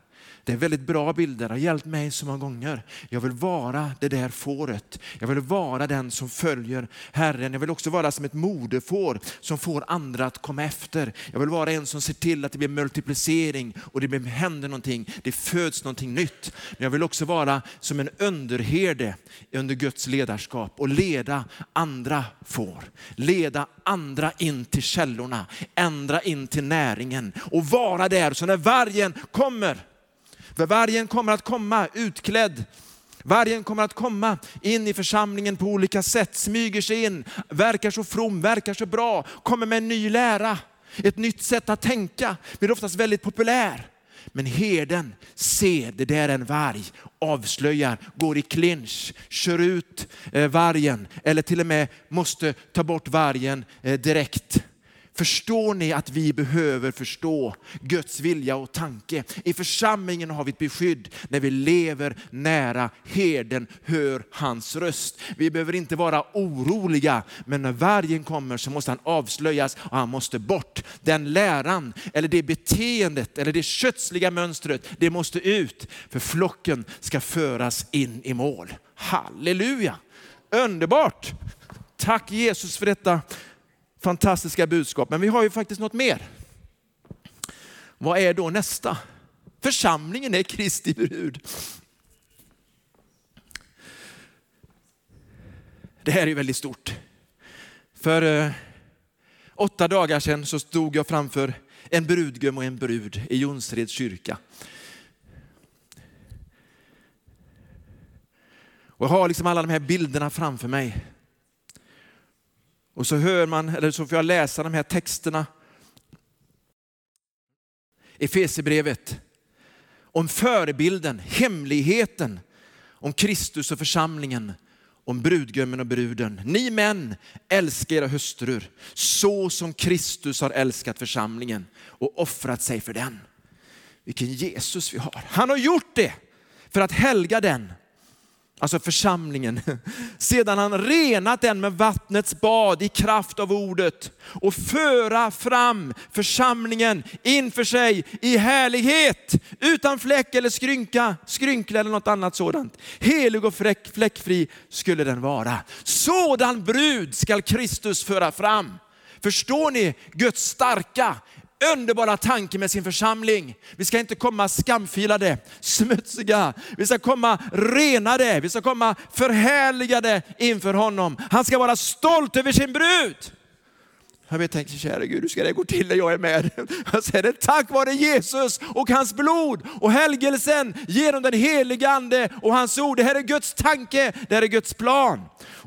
Det 0.46 0.52
är 0.52 0.56
väldigt 0.56 0.80
bra 0.80 1.12
bilder, 1.12 1.48
det 1.48 1.54
har 1.54 1.58
hjälpt 1.58 1.84
mig 1.86 2.10
så 2.10 2.26
många 2.26 2.38
gånger. 2.38 2.82
Jag 3.08 3.20
vill 3.20 3.32
vara 3.32 3.92
det 4.00 4.08
där 4.08 4.28
fåret. 4.28 4.98
Jag 5.18 5.28
vill 5.28 5.40
vara 5.40 5.86
den 5.86 6.10
som 6.10 6.28
följer 6.28 6.88
Herren. 7.12 7.52
Jag 7.52 7.60
vill 7.60 7.70
också 7.70 7.90
vara 7.90 8.10
som 8.10 8.24
ett 8.24 8.32
modefår 8.32 9.20
som 9.40 9.58
får 9.58 9.84
andra 9.86 10.26
att 10.26 10.42
komma 10.42 10.64
efter. 10.64 11.12
Jag 11.32 11.40
vill 11.40 11.48
vara 11.48 11.72
en 11.72 11.86
som 11.86 12.00
ser 12.00 12.14
till 12.14 12.44
att 12.44 12.52
det 12.52 12.58
blir 12.58 12.68
multiplicering 12.68 13.74
och 13.78 14.00
det 14.00 14.18
händer 14.28 14.68
någonting. 14.68 15.10
Det 15.22 15.32
föds 15.32 15.84
någonting 15.84 16.14
nytt. 16.14 16.52
Men 16.70 16.84
jag 16.84 16.90
vill 16.90 17.02
också 17.02 17.24
vara 17.24 17.62
som 17.80 18.00
en 18.00 18.08
underherde 18.18 19.14
under 19.52 19.74
Guds 19.74 20.06
ledarskap 20.06 20.74
och 20.80 20.88
leda 20.88 21.44
andra 21.72 22.24
får. 22.44 22.84
Leda 23.14 23.66
andra 23.84 24.32
in 24.38 24.64
till 24.64 24.82
källorna, 24.82 25.46
ändra 25.74 26.20
in 26.20 26.46
till 26.46 26.64
näringen 26.64 27.32
och 27.50 27.66
vara 27.66 28.08
där 28.08 28.32
så 28.32 28.46
när 28.46 28.56
vargen 28.56 29.14
kommer 29.30 29.76
för 30.56 30.66
vargen 30.66 31.06
kommer 31.06 31.32
att 31.32 31.42
komma 31.42 31.88
utklädd. 31.94 32.64
Vargen 33.22 33.64
kommer 33.64 33.82
att 33.82 33.94
komma 33.94 34.38
in 34.62 34.86
i 34.86 34.94
församlingen 34.94 35.56
på 35.56 35.66
olika 35.66 36.02
sätt, 36.02 36.36
smyger 36.36 36.80
sig 36.80 37.04
in, 37.04 37.24
verkar 37.48 37.90
så 37.90 38.04
from, 38.04 38.40
verkar 38.40 38.74
så 38.74 38.86
bra, 38.86 39.24
kommer 39.42 39.66
med 39.66 39.78
en 39.78 39.88
ny 39.88 40.10
lära, 40.10 40.58
ett 40.96 41.16
nytt 41.16 41.42
sätt 41.42 41.68
att 41.68 41.80
tänka, 41.80 42.36
blir 42.58 42.70
oftast 42.70 42.94
väldigt 42.94 43.22
populär. 43.22 43.90
Men 44.26 44.46
herden 44.46 45.14
ser, 45.34 45.92
det 45.92 46.04
där 46.04 46.28
är 46.28 46.34
en 46.34 46.44
varg, 46.44 46.84
avslöjar, 47.20 47.98
går 48.14 48.38
i 48.38 48.42
clinch, 48.42 49.14
kör 49.28 49.58
ut 49.58 50.08
eh, 50.32 50.48
vargen 50.48 51.08
eller 51.24 51.42
till 51.42 51.60
och 51.60 51.66
med 51.66 51.88
måste 52.08 52.52
ta 52.52 52.84
bort 52.84 53.08
vargen 53.08 53.64
eh, 53.82 54.00
direkt. 54.00 54.64
Förstår 55.18 55.74
ni 55.74 55.92
att 55.92 56.10
vi 56.10 56.32
behöver 56.32 56.90
förstå 56.90 57.54
Guds 57.80 58.20
vilja 58.20 58.56
och 58.56 58.72
tanke? 58.72 59.24
I 59.44 59.52
församlingen 59.52 60.30
har 60.30 60.44
vi 60.44 60.50
ett 60.50 60.58
beskydd 60.58 61.08
när 61.28 61.40
vi 61.40 61.50
lever 61.50 62.16
nära 62.30 62.90
herden, 63.04 63.66
hör 63.84 64.22
hans 64.30 64.76
röst. 64.76 65.20
Vi 65.36 65.50
behöver 65.50 65.74
inte 65.74 65.96
vara 65.96 66.24
oroliga, 66.32 67.22
men 67.46 67.62
när 67.62 67.72
vargen 67.72 68.24
kommer 68.24 68.56
så 68.56 68.70
måste 68.70 68.90
han 68.90 69.00
avslöjas 69.02 69.76
och 69.80 69.96
han 69.96 70.08
måste 70.08 70.38
bort. 70.38 70.82
Den 71.00 71.32
läran, 71.32 71.92
eller 72.14 72.28
det 72.28 72.42
beteendet, 72.42 73.38
eller 73.38 73.52
det 73.52 73.62
kötsliga 73.62 74.30
mönstret, 74.30 74.88
det 74.98 75.10
måste 75.10 75.48
ut. 75.48 75.86
För 76.10 76.20
flocken 76.20 76.84
ska 77.00 77.20
föras 77.20 77.86
in 77.90 78.20
i 78.24 78.34
mål. 78.34 78.74
Halleluja! 78.94 79.96
Underbart! 80.50 81.32
Tack 81.96 82.32
Jesus 82.32 82.76
för 82.76 82.86
detta 82.86 83.20
fantastiska 84.06 84.66
budskap. 84.66 85.10
Men 85.10 85.20
vi 85.20 85.28
har 85.28 85.42
ju 85.42 85.50
faktiskt 85.50 85.80
något 85.80 85.92
mer. 85.92 86.22
Vad 87.98 88.18
är 88.18 88.34
då 88.34 88.50
nästa? 88.50 88.98
Församlingen 89.60 90.34
är 90.34 90.42
Kristi 90.42 90.94
brud. 90.94 91.40
Det 96.02 96.10
här 96.10 96.26
är 96.26 96.34
väldigt 96.34 96.56
stort. 96.56 96.94
För 97.94 98.22
eh, 98.22 98.52
åtta 99.54 99.88
dagar 99.88 100.20
sedan 100.20 100.46
så 100.46 100.58
stod 100.60 100.96
jag 100.96 101.06
framför 101.06 101.54
en 101.90 102.06
brudgum 102.06 102.58
och 102.58 102.64
en 102.64 102.76
brud 102.76 103.26
i 103.30 103.36
Jonsereds 103.36 103.92
kyrka. 103.92 104.38
Och 108.88 109.06
jag 109.06 109.10
har 109.10 109.28
liksom 109.28 109.46
alla 109.46 109.62
de 109.62 109.70
här 109.70 109.80
bilderna 109.80 110.30
framför 110.30 110.68
mig. 110.68 111.15
Och 112.96 113.06
så 113.06 113.16
hör 113.16 113.46
man, 113.46 113.68
eller 113.68 113.90
så 113.90 114.06
får 114.06 114.16
jag 114.18 114.24
läsa 114.24 114.62
de 114.62 114.74
här 114.74 114.82
texterna. 114.82 115.46
Efesierbrevet. 118.18 119.20
Om 120.00 120.28
förebilden, 120.28 121.18
hemligheten 121.18 122.40
om 122.84 123.12
Kristus 123.12 123.72
och 123.72 123.78
församlingen, 123.78 124.52
om 125.04 125.22
brudgummen 125.22 125.80
och 125.80 125.86
bruden. 125.86 126.40
Ni 126.44 126.70
män, 126.70 127.14
älska 127.48 127.94
era 127.94 128.06
hustrur 128.06 128.70
så 128.94 129.50
som 129.50 129.72
Kristus 129.72 130.40
har 130.40 130.50
älskat 130.50 130.98
församlingen 130.98 131.66
och 131.76 132.18
offrat 132.18 132.62
sig 132.62 132.80
för 132.80 132.94
den. 132.94 133.20
Vilken 134.04 134.32
Jesus 134.32 134.94
vi 134.94 134.98
har. 134.98 135.24
Han 135.28 135.50
har 135.50 135.56
gjort 135.56 135.94
det 135.94 136.12
för 136.70 136.80
att 136.80 136.92
helga 136.92 137.40
den 137.40 137.72
alltså 138.58 138.78
församlingen, 138.78 139.60
sedan 140.18 140.58
han 140.58 140.78
renat 140.78 141.40
den 141.40 141.60
med 141.60 141.72
vattnets 141.72 142.40
bad 142.40 142.82
i 142.82 142.88
kraft 142.88 143.38
av 143.38 143.52
ordet 143.52 144.12
och 144.22 144.54
föra 144.54 145.30
fram 145.30 145.94
församlingen 146.12 147.02
inför 147.22 147.64
sig 147.64 148.04
i 148.22 148.36
härlighet, 148.36 149.34
utan 149.60 149.98
fläck 149.98 150.34
eller 150.34 150.50
skrynka, 150.50 151.16
skrynkla 151.26 151.80
eller 151.80 151.90
något 151.90 152.08
annat 152.08 152.36
sådant. 152.36 152.78
Helig 152.98 153.44
och 153.44 153.54
fläck, 153.54 153.94
fläckfri 153.94 154.48
skulle 154.68 155.04
den 155.04 155.20
vara. 155.20 155.58
Sådan 155.84 156.64
brud 156.64 157.14
skall 157.14 157.42
Kristus 157.42 158.04
föra 158.04 158.32
fram. 158.32 158.78
Förstår 159.22 159.70
ni 159.70 159.94
Guds 160.12 160.42
starka, 160.42 161.16
underbara 161.72 162.16
tanke 162.16 162.58
med 162.58 162.70
sin 162.70 162.84
församling. 162.84 163.54
Vi 163.76 163.84
ska 163.84 163.98
inte 163.98 164.14
komma 164.14 164.48
skamfilade, 164.48 165.38
smutsiga. 165.60 166.54
Vi 166.76 166.86
ska 166.86 166.98
komma 166.98 167.38
renade, 167.52 168.40
vi 168.40 168.48
ska 168.48 168.60
komma 168.62 168.94
förhärligade 169.14 170.22
inför 170.38 170.74
honom. 170.74 171.16
Han 171.30 171.44
ska 171.44 171.58
vara 171.58 171.76
stolt 171.76 172.36
över 172.36 172.52
sin 172.52 172.72
brud. 172.72 173.32
Jag 174.28 174.38
vet, 174.38 174.50
tänkte, 174.50 174.78
kära 174.78 175.06
Gud, 175.06 175.22
hur 175.22 175.28
ska 175.28 175.44
det 175.44 175.52
gå 175.52 175.64
till 175.64 175.88
när 175.88 175.94
jag 175.94 176.12
är 176.12 176.18
med? 176.18 176.50
Jag 176.92 177.04
säger 177.04 177.22
det 177.22 177.40
tack 177.40 177.70
vare 177.70 177.92
Jesus 177.92 178.60
och 178.74 178.90
hans 178.90 179.14
blod 179.14 179.62
och 179.80 179.92
helgelsen 179.92 180.74
genom 180.88 181.22
den 181.22 181.32
heliga 181.32 181.90
ande 181.90 182.28
och 182.42 182.52
hans 182.52 182.78
ord. 182.78 182.96
Det 182.96 183.02
här 183.02 183.14
är 183.14 183.20
Guds 183.20 183.54
tanke, 183.54 184.12
det 184.28 184.34
här 184.34 184.42
är 184.42 184.46
Guds 184.46 184.74
plan. 184.74 185.20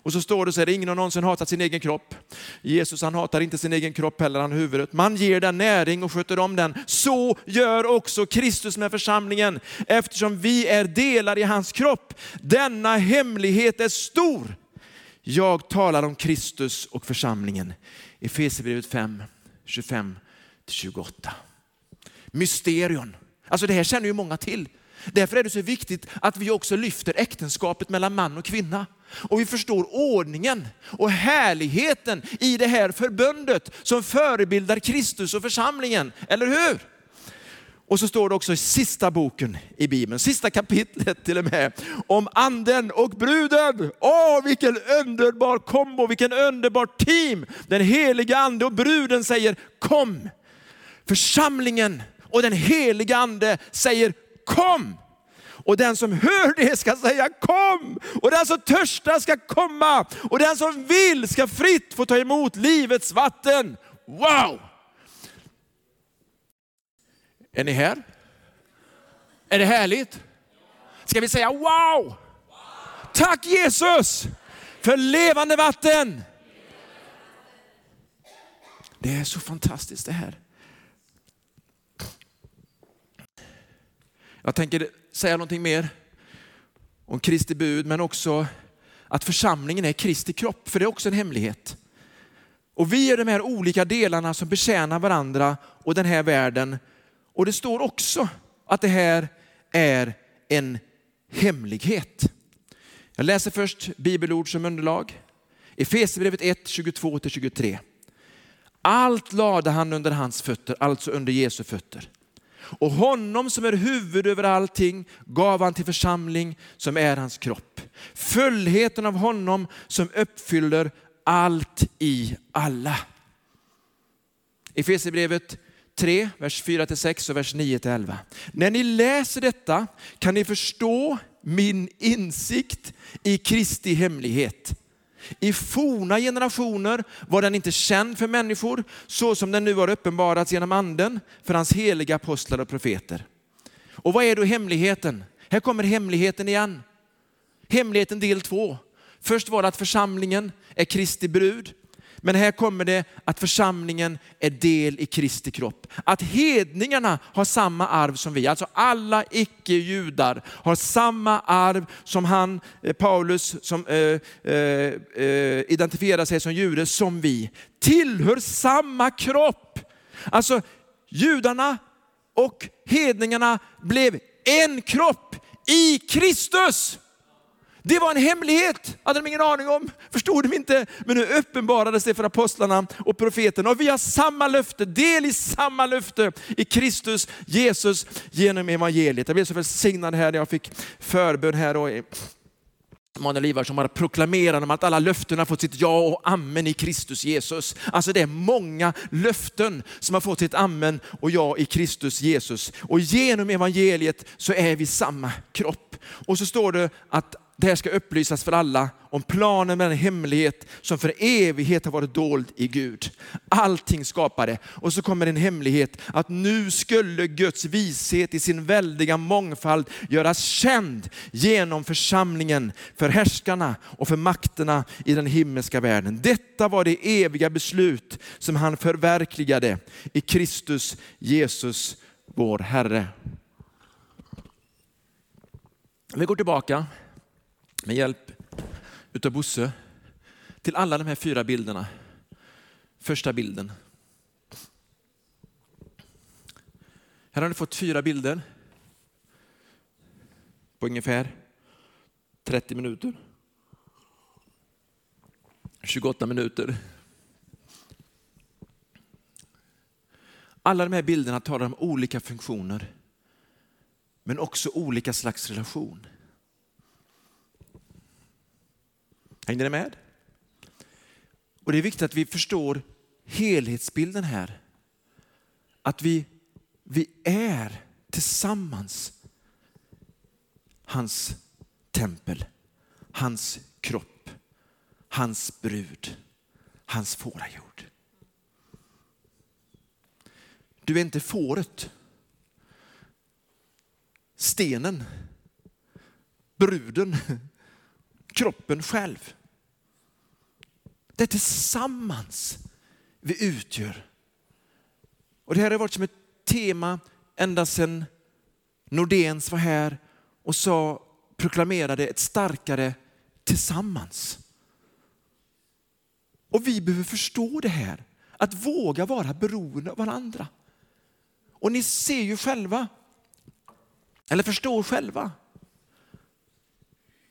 Och 0.04 0.14
så 0.14 0.22
står 0.22 0.46
det 0.46 0.54
så 0.54 0.62
här, 0.62 0.70
ingen 0.70 0.90
har 0.90 0.96
någonsin 0.96 1.24
hatat 1.24 1.50
sin 1.50 1.62
egen 1.62 1.80
kropp. 1.80 2.16
Jesus 2.62 3.02
han 3.02 3.16
hatar 3.16 3.42
inte 3.42 3.58
sin 3.58 3.74
egen 3.74 3.94
kropp 3.94 4.22
heller, 4.22 4.40
han 4.40 4.52
huvudet. 4.52 4.94
Man 4.94 5.16
ger 5.16 5.40
den 5.40 5.58
näring 5.58 6.04
och 6.04 6.12
sköter 6.12 6.40
om 6.40 6.56
den. 6.56 6.74
Så 6.86 7.38
gör 7.46 7.86
också 7.86 8.26
Kristus 8.26 8.78
med 8.78 8.92
församlingen, 8.92 9.60
eftersom 9.88 10.40
vi 10.40 10.68
är 10.68 10.84
delar 10.84 11.38
i 11.38 11.44
hans 11.44 11.72
kropp. 11.72 12.14
Denna 12.42 12.98
hemlighet 12.98 13.82
är 13.82 13.90
stor. 13.90 14.56
Jag 15.32 15.70
talar 15.70 16.04
om 16.04 16.16
Kristus 16.16 16.86
och 16.86 17.06
församlingen. 17.06 17.74
Efesierbrevet 18.20 18.86
5, 18.86 19.24
25-28. 19.66 20.16
Mysterion. 22.28 23.16
Alltså 23.48 23.68
det 23.68 23.74
här 23.74 23.84
känner 23.84 24.08
ju 24.08 24.14
många 24.14 24.38
till. 24.38 24.70
Därför 25.06 25.38
är 25.38 25.44
det 25.44 25.50
så 25.50 25.62
viktigt 25.62 26.08
att 26.22 26.38
vi 26.38 26.52
också 26.52 26.76
lyfter 26.76 27.14
äktenskapet 27.18 27.90
mellan 27.90 28.16
man 28.16 28.38
och 28.38 28.46
kvinna. 28.46 28.86
Och 29.12 29.40
vi 29.40 29.46
förstår 29.46 29.88
ordningen 29.92 30.68
och 30.82 31.12
härligheten 31.12 32.22
i 32.40 32.58
det 32.58 32.68
här 32.68 32.92
förbundet 32.92 33.72
som 33.84 34.04
förebildar 34.04 34.80
Kristus 34.80 35.34
och 35.34 35.42
församlingen. 35.42 36.12
Eller 36.28 36.48
hur? 36.48 36.89
Och 37.90 38.00
så 38.00 38.08
står 38.08 38.30
det 38.30 38.36
också 38.36 38.54
i 38.54 38.58
sista 38.58 39.12
boken 39.12 39.58
i 39.78 39.88
Bibeln, 39.88 40.20
sista 40.20 40.50
kapitlet 40.50 41.24
till 41.24 41.38
och 41.38 41.46
med, 41.46 41.74
om 42.08 42.28
anden 42.34 42.92
och 42.92 43.10
bruden. 43.10 43.92
Åh, 44.00 44.44
vilken 44.44 44.78
underbar 45.06 45.58
kombo, 45.58 46.08
vilken 46.08 46.34
underbar 46.34 46.86
team. 46.86 47.46
Den 47.68 47.82
heliga 47.82 48.38
ande 48.38 48.66
och 48.66 48.74
bruden 48.74 49.24
säger 49.24 49.56
kom. 49.80 50.30
Församlingen 51.08 52.04
och 52.32 52.42
den 52.42 52.54
heliga 52.54 53.18
ande 53.18 53.58
säger 53.72 54.14
kom. 54.46 54.98
Och 55.66 55.78
den 55.78 55.96
som 55.96 56.12
hör 56.12 56.54
det 56.58 56.80
ska 56.80 56.96
säga 56.96 57.30
kom. 57.40 58.00
Och 58.22 58.32
den 58.32 58.46
som 58.46 58.62
törstar 58.62 59.20
ska 59.20 59.38
komma. 59.38 60.06
Och 60.30 60.40
den 60.40 60.58
som 60.58 60.86
vill 60.86 61.28
ska 61.28 61.48
fritt 61.48 61.94
få 61.94 62.06
ta 62.06 62.18
emot 62.18 62.56
livets 62.56 63.12
vatten. 63.12 63.78
Wow! 64.08 64.69
Är 67.52 67.64
ni 67.64 67.72
här? 67.72 68.04
Är 69.50 69.60
det 69.60 69.66
härligt? 69.66 70.24
Ska 71.06 71.20
vi 71.20 71.30
säga 71.30 71.52
wow? 71.52 72.14
Tack 73.14 73.46
Jesus 73.46 74.28
för 74.82 74.98
levande 74.98 75.56
vatten. 75.56 76.24
Det 79.00 79.16
är 79.16 79.24
så 79.24 79.40
fantastiskt 79.40 80.06
det 80.06 80.12
här. 80.12 80.40
Jag 84.42 84.56
tänker 84.56 84.88
säga 85.12 85.38
någonting 85.38 85.62
mer 85.62 85.90
om 87.06 87.20
Kristi 87.20 87.56
bud, 87.56 87.86
men 87.86 88.02
också 88.02 88.48
att 89.08 89.24
församlingen 89.24 89.86
är 89.86 89.94
Kristi 89.94 90.34
kropp, 90.34 90.70
för 90.70 90.80
det 90.80 90.86
är 90.86 90.88
också 90.88 91.10
en 91.10 91.16
hemlighet. 91.16 91.78
Och 92.74 92.94
vi 92.94 93.12
är 93.12 93.18
de 93.18 93.28
här 93.28 93.42
olika 93.42 93.86
delarna 93.86 94.34
som 94.34 94.50
betjänar 94.50 95.00
varandra 95.00 95.58
och 95.64 95.96
den 95.96 96.06
här 96.06 96.24
världen. 96.24 96.78
Och 97.40 97.46
det 97.46 97.54
står 97.54 97.80
också 97.80 98.30
att 98.66 98.82
det 98.82 98.88
här 98.88 99.28
är 99.72 100.14
en 100.48 100.80
hemlighet. 101.32 102.32
Jag 103.16 103.26
läser 103.26 103.52
först 103.52 103.98
bibelord 103.98 104.52
som 104.52 104.66
underlag. 104.66 105.22
Efesierbrevet 105.78 106.42
1, 106.42 106.66
22-23. 106.66 107.78
Allt 108.82 109.34
lade 109.34 109.70
han 109.70 109.94
under 109.94 110.12
hans 110.12 110.42
fötter, 110.42 110.76
alltså 110.80 111.12
under 111.12 111.34
Jesu 111.34 111.64
fötter. 111.64 112.10
Och 112.56 112.92
honom 112.92 113.50
som 113.50 113.66
är 113.66 113.74
huvud 113.74 114.28
över 114.28 114.44
allting 114.44 115.08
gav 115.26 115.62
han 115.62 115.74
till 115.74 115.86
församling 115.86 116.58
som 116.78 116.98
är 116.98 117.18
hans 117.18 117.38
kropp. 117.38 117.82
Fullheten 118.14 119.06
av 119.06 119.14
honom 119.14 119.68
som 119.88 120.10
uppfyller 120.16 120.92
allt 121.24 121.84
i 122.00 122.36
alla. 122.52 123.00
Efesierbrevet 124.76 125.58
3, 126.00 126.30
vers 126.38 126.64
4-6 126.64 127.30
och 127.30 127.38
vers 127.38 127.56
9-11. 127.56 128.14
När 128.52 128.72
ni 128.72 128.84
läser 128.84 129.42
detta 129.42 129.88
kan 130.20 130.34
ni 130.34 130.46
förstå 130.46 131.18
min 131.42 131.90
insikt 131.98 132.94
i 133.24 133.38
Kristi 133.38 133.94
hemlighet. 133.94 134.80
I 135.40 135.54
forna 135.54 136.20
generationer 136.20 137.04
var 137.28 137.42
den 137.42 137.56
inte 137.56 137.72
känd 137.72 138.18
för 138.18 138.28
människor 138.28 138.84
så 139.08 139.36
som 139.36 139.52
den 139.52 139.64
nu 139.64 139.74
har 139.74 139.90
uppenbarats 139.90 140.52
genom 140.52 140.72
anden 140.72 141.20
för 141.44 141.54
hans 141.54 141.74
heliga 141.74 142.16
apostlar 142.16 142.60
och 142.60 142.70
profeter. 142.70 143.26
Och 143.92 144.14
vad 144.14 144.26
är 144.26 144.36
då 144.36 144.44
hemligheten? 144.44 145.24
Här 145.50 145.60
kommer 145.60 145.84
hemligheten 145.84 146.48
igen. 146.48 146.84
Hemligheten 147.70 148.20
del 148.20 148.42
två. 148.42 148.78
Först 149.22 149.50
var 149.50 149.62
det 149.62 149.68
att 149.68 149.78
församlingen 149.78 150.52
är 150.76 150.86
Kristi 150.86 151.28
brud. 151.28 151.74
Men 152.22 152.36
här 152.36 152.52
kommer 152.52 152.86
det 152.86 153.04
att 153.26 153.40
församlingen 153.40 154.20
är 154.40 154.50
del 154.50 155.00
i 155.00 155.06
Kristi 155.06 155.52
kropp. 155.52 155.88
Att 156.04 156.22
hedningarna 156.22 157.20
har 157.24 157.46
samma 157.46 157.88
arv 157.88 158.16
som 158.16 158.34
vi, 158.34 158.48
alltså 158.48 158.68
alla 158.74 159.24
icke-judar 159.32 160.42
har 160.48 160.76
samma 160.76 161.40
arv 161.40 161.86
som 162.04 162.26
han, 162.26 162.62
eh, 162.84 162.94
Paulus, 162.94 163.56
som 163.62 163.86
eh, 163.86 163.98
eh, 164.54 164.94
eh, 165.16 165.64
identifierar 165.68 166.26
sig 166.26 166.40
som 166.40 166.54
jude, 166.54 166.86
som 166.86 167.22
vi. 167.22 167.50
Tillhör 167.80 168.40
samma 168.40 169.12
kropp. 169.12 169.80
Alltså 170.24 170.62
judarna 171.10 171.78
och 172.36 172.70
hedningarna 172.86 173.60
blev 173.82 174.20
en 174.46 174.82
kropp 174.82 175.36
i 175.68 176.00
Kristus. 176.00 177.00
Det 177.90 178.00
var 178.00 178.12
en 178.12 178.22
hemlighet, 178.22 178.98
hade 179.04 179.20
de 179.20 179.28
ingen 179.28 179.42
aning 179.42 179.68
om, 179.68 179.92
förstod 180.12 180.44
de 180.44 180.56
inte. 180.56 180.86
Men 181.06 181.18
nu 181.18 181.26
uppenbarades 181.26 182.04
det 182.04 182.14
för 182.14 182.24
apostlarna 182.24 182.88
och 183.06 183.18
profeterna. 183.18 183.70
Och 183.70 183.82
vi 183.82 183.90
har 183.90 183.98
samma 183.98 184.48
löfte, 184.48 184.86
del 184.86 185.26
i 185.26 185.34
samma 185.34 185.86
löfte 185.86 186.32
i 186.58 186.66
Kristus 186.66 187.28
Jesus 187.46 188.06
genom 188.32 188.70
evangeliet. 188.70 189.28
Jag 189.28 189.36
blev 189.36 189.46
så 189.46 189.54
välsignad 189.54 190.16
här 190.16 190.32
när 190.32 190.40
jag 190.40 190.50
fick 190.50 190.72
förbön 191.00 191.54
här. 191.54 191.78
Och 191.78 191.90
Emanuel 193.18 193.46
Ivarsson 193.46 193.76
bara 193.76 193.88
proklamerar 193.88 194.62
om 194.62 194.72
att 194.72 194.84
alla 194.84 195.00
löften 195.00 195.40
har 195.40 195.46
fått 195.46 195.62
sitt 195.62 195.82
ja 195.82 196.00
och 196.00 196.22
amen 196.24 196.68
i 196.68 196.74
Kristus 196.74 197.26
Jesus. 197.26 197.76
Alltså 197.94 198.14
det 198.14 198.22
är 198.22 198.28
många 198.28 198.94
löften 199.12 199.84
som 200.00 200.14
har 200.14 200.22
fått 200.22 200.40
sitt 200.40 200.54
amen 200.54 201.00
och 201.22 201.32
ja 201.32 201.58
i 201.58 201.66
Kristus 201.66 202.22
Jesus. 202.22 202.74
Och 202.82 203.00
genom 203.00 203.50
evangeliet 203.50 204.26
så 204.38 204.54
är 204.54 204.76
vi 204.76 204.86
samma 204.86 205.32
kropp. 205.52 205.96
Och 206.28 206.38
så 206.38 206.46
står 206.46 206.72
det 206.72 206.90
att 207.10 207.36
det 207.60 207.68
här 207.68 207.76
ska 207.76 207.90
upplysas 207.90 208.44
för 208.44 208.52
alla 208.52 208.90
om 209.02 209.22
planen 209.22 209.78
med 209.78 209.90
den 209.90 209.98
hemlighet 209.98 210.68
som 210.82 210.98
för 210.98 211.14
evighet 211.20 211.86
har 211.86 211.92
varit 211.92 212.14
dold 212.14 212.52
i 212.56 212.68
Gud. 212.68 213.12
Allting 213.50 214.06
skapade. 214.06 214.58
Och 214.66 214.94
så 214.94 215.02
kommer 215.02 215.28
en 215.28 215.36
hemlighet 215.36 215.98
att 216.08 216.30
nu 216.30 216.72
skulle 216.72 217.28
Guds 217.28 217.66
vishet 217.66 218.34
i 218.34 218.40
sin 218.40 218.66
väldiga 218.66 219.18
mångfald 219.18 219.90
göras 220.10 220.40
känd 220.40 221.10
genom 221.32 221.84
församlingen, 221.84 222.72
för 222.98 223.10
härskarna 223.10 223.76
och 223.84 224.08
för 224.08 224.18
makterna 224.18 224.84
i 225.06 225.14
den 225.14 225.26
himmelska 225.26 225.80
världen. 225.80 226.20
Detta 226.24 226.68
var 226.68 226.84
det 226.84 227.24
eviga 227.24 227.50
beslut 227.50 228.20
som 228.38 228.56
han 228.56 228.78
förverkligade 228.78 229.78
i 230.14 230.22
Kristus 230.22 230.98
Jesus, 231.20 231.98
vår 232.36 232.60
Herre. 232.60 233.08
Vi 236.16 236.26
går 236.26 236.36
tillbaka 236.36 236.86
med 237.86 237.96
hjälp 237.96 238.32
utav 239.14 239.32
Bosse 239.32 239.72
till 240.62 240.76
alla 240.76 240.98
de 240.98 241.08
här 241.08 241.16
fyra 241.16 241.44
bilderna. 241.44 241.88
Första 243.00 243.34
bilden. 243.34 243.72
Här 247.32 247.42
har 247.42 247.50
ni 247.50 247.56
fått 247.56 247.76
fyra 247.76 248.02
bilder 248.02 248.42
på 250.80 250.86
ungefär 250.86 251.36
30 252.44 252.76
minuter. 252.76 253.14
28 255.84 256.26
minuter. 256.26 256.76
Alla 260.64 260.84
de 260.84 260.94
här 260.94 261.04
bilderna 261.04 261.40
talar 261.40 261.66
om 261.66 261.76
olika 261.78 262.20
funktioner, 262.20 262.94
men 264.24 264.40
också 264.40 264.70
olika 264.70 265.14
slags 265.14 265.50
relation. 265.50 266.08
Hängde 269.50 269.64
ni 269.64 269.70
med? 269.70 269.96
Och 271.64 271.72
det 271.72 271.78
är 271.78 271.82
viktigt 271.82 272.02
att 272.02 272.14
vi 272.14 272.26
förstår 272.26 272.82
helhetsbilden 273.26 274.24
här. 274.24 274.62
Att 275.82 276.02
vi, 276.02 276.26
vi 276.84 277.10
är 277.24 277.86
tillsammans 278.10 279.14
hans 280.86 281.36
tempel, 281.92 282.46
hans 283.12 283.60
kropp, 283.82 284.30
hans 285.08 285.62
brud, 285.62 286.18
hans 286.86 287.16
fårajord. 287.16 287.86
Du 290.86 290.98
är 290.98 291.02
inte 291.02 291.20
fåret, 291.20 291.90
stenen, 294.36 295.04
bruden, 296.56 297.16
kroppen 298.28 298.84
själv. 298.84 299.34
Det 301.20 301.24
är 301.24 301.28
tillsammans 301.28 302.58
vi 303.22 303.46
utgör. 303.46 304.06
Och 305.46 305.56
det 305.56 305.62
här 305.62 305.72
har 305.72 305.78
varit 305.78 305.94
som 305.94 306.04
ett 306.04 306.46
tema 306.46 307.00
ända 307.36 307.66
sedan 307.66 308.06
Nordens 308.90 309.52
var 309.52 309.60
här 309.60 309.98
och 310.44 310.56
sa, 310.56 311.04
proklamerade 311.38 312.08
ett 312.08 312.20
starkare 312.20 312.94
tillsammans. 313.44 314.40
Och 316.50 316.68
vi 316.68 316.82
behöver 316.82 317.04
förstå 317.04 317.60
det 317.60 317.70
här, 317.70 318.04
att 318.38 318.54
våga 318.54 319.06
vara 319.06 319.34
beroende 319.34 319.92
av 319.92 319.98
varandra. 319.98 320.48
Och 321.54 321.72
ni 321.72 321.84
ser 321.84 322.22
ju 322.22 322.38
själva, 322.38 322.88
eller 324.30 324.44
förstår 324.44 324.84
själva, 324.84 325.32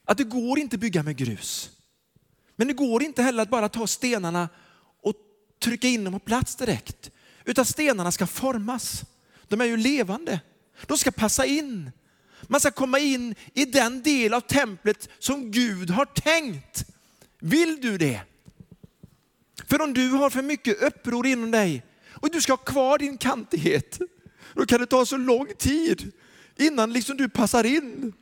att 0.05 0.19
det 0.19 0.25
går 0.25 0.59
inte 0.59 0.77
att 0.77 0.81
bygga 0.81 1.03
med 1.03 1.17
grus. 1.17 1.78
Men 2.59 2.67
det 2.67 2.73
går 2.73 3.03
inte 3.03 3.23
heller 3.23 3.43
att 3.43 3.51
bara 3.51 3.69
ta 3.69 3.87
stenarna 3.87 4.49
och 5.03 5.15
trycka 5.63 5.89
in 5.89 6.05
dem 6.05 6.13
på 6.13 6.19
plats 6.19 6.57
direkt. 6.57 7.11
Utan 7.45 7.65
stenarna 7.65 8.13
ska 8.13 8.27
formas. 8.27 9.03
De 9.49 9.61
är 9.61 9.65
ju 9.65 9.77
levande. 9.77 10.41
De 10.87 10.99
ska 10.99 11.11
passa 11.11 11.47
in. 11.47 11.91
Man 12.43 12.61
ska 12.61 12.71
komma 12.71 12.99
in 12.99 13.35
i 13.55 13.65
den 13.65 14.03
del 14.03 14.35
av 14.35 14.41
templet 14.41 15.09
som 15.19 15.51
Gud 15.51 15.91
har 15.91 16.05
tänkt. 16.05 16.85
Vill 17.39 17.81
du 17.81 17.99
det? 17.99 18.21
För 19.67 19.83
om 19.83 19.95
du 19.95 20.11
har 20.11 20.31
för 20.31 20.43
mycket 20.43 20.83
uppror 20.83 21.27
inom 21.27 21.51
dig 21.51 21.83
och 22.11 22.31
du 22.31 22.41
ska 22.41 22.53
ha 22.53 22.57
kvar 22.57 22.99
din 22.99 23.19
kantighet, 23.19 23.99
då 24.55 24.67
kan 24.67 24.81
det 24.81 24.87
ta 24.87 25.07
så 25.07 25.17
lång 25.17 25.47
tid 25.59 26.13
innan 26.57 26.93
liksom 26.93 27.17
du 27.17 27.29
passar 27.29 27.65
in. 27.65 28.13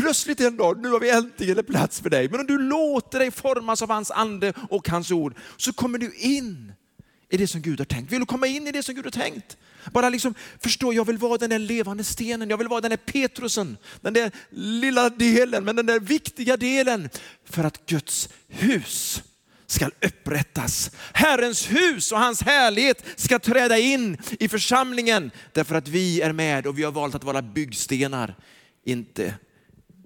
Plötsligt 0.00 0.40
en 0.40 0.56
dag, 0.56 0.82
nu 0.82 0.88
har 0.88 1.00
vi 1.00 1.10
äntligen 1.10 1.58
en 1.58 1.64
plats 1.64 2.00
för 2.00 2.10
dig. 2.10 2.28
Men 2.28 2.40
om 2.40 2.46
du 2.46 2.58
låter 2.58 3.18
dig 3.18 3.30
formas 3.30 3.82
av 3.82 3.90
hans 3.90 4.10
ande 4.10 4.52
och 4.70 4.88
hans 4.88 5.10
ord 5.10 5.36
så 5.56 5.72
kommer 5.72 5.98
du 5.98 6.14
in 6.14 6.72
i 7.30 7.36
det 7.36 7.46
som 7.46 7.62
Gud 7.62 7.80
har 7.80 7.84
tänkt? 7.84 8.12
Vill 8.12 8.20
du 8.20 8.26
komma 8.26 8.46
in 8.46 8.66
i 8.66 8.72
det 8.72 8.82
som 8.82 8.94
Gud 8.94 9.04
har 9.04 9.10
tänkt? 9.10 9.56
Bara 9.92 10.08
liksom 10.08 10.34
förstå, 10.62 10.92
jag 10.92 11.04
vill 11.04 11.18
vara 11.18 11.38
den 11.38 11.50
där 11.50 11.58
levande 11.58 12.04
stenen, 12.04 12.50
jag 12.50 12.58
vill 12.58 12.68
vara 12.68 12.80
den 12.80 12.90
där 12.90 12.96
Petrusen, 12.96 13.76
den 14.00 14.12
där 14.12 14.30
lilla 14.50 15.10
delen, 15.10 15.64
men 15.64 15.76
den 15.76 15.86
där 15.86 16.00
viktiga 16.00 16.56
delen 16.56 17.08
för 17.44 17.64
att 17.64 17.86
Guds 17.86 18.28
hus 18.48 19.22
ska 19.66 19.86
upprättas. 19.86 20.90
Herrens 21.12 21.70
hus 21.70 22.12
och 22.12 22.18
hans 22.18 22.42
härlighet 22.42 23.04
ska 23.16 23.38
träda 23.38 23.78
in 23.78 24.18
i 24.40 24.48
församlingen 24.48 25.30
därför 25.52 25.74
att 25.74 25.88
vi 25.88 26.20
är 26.20 26.32
med 26.32 26.66
och 26.66 26.78
vi 26.78 26.82
har 26.82 26.92
valt 26.92 27.14
att 27.14 27.24
vara 27.24 27.42
byggstenar, 27.42 28.36
inte 28.84 29.34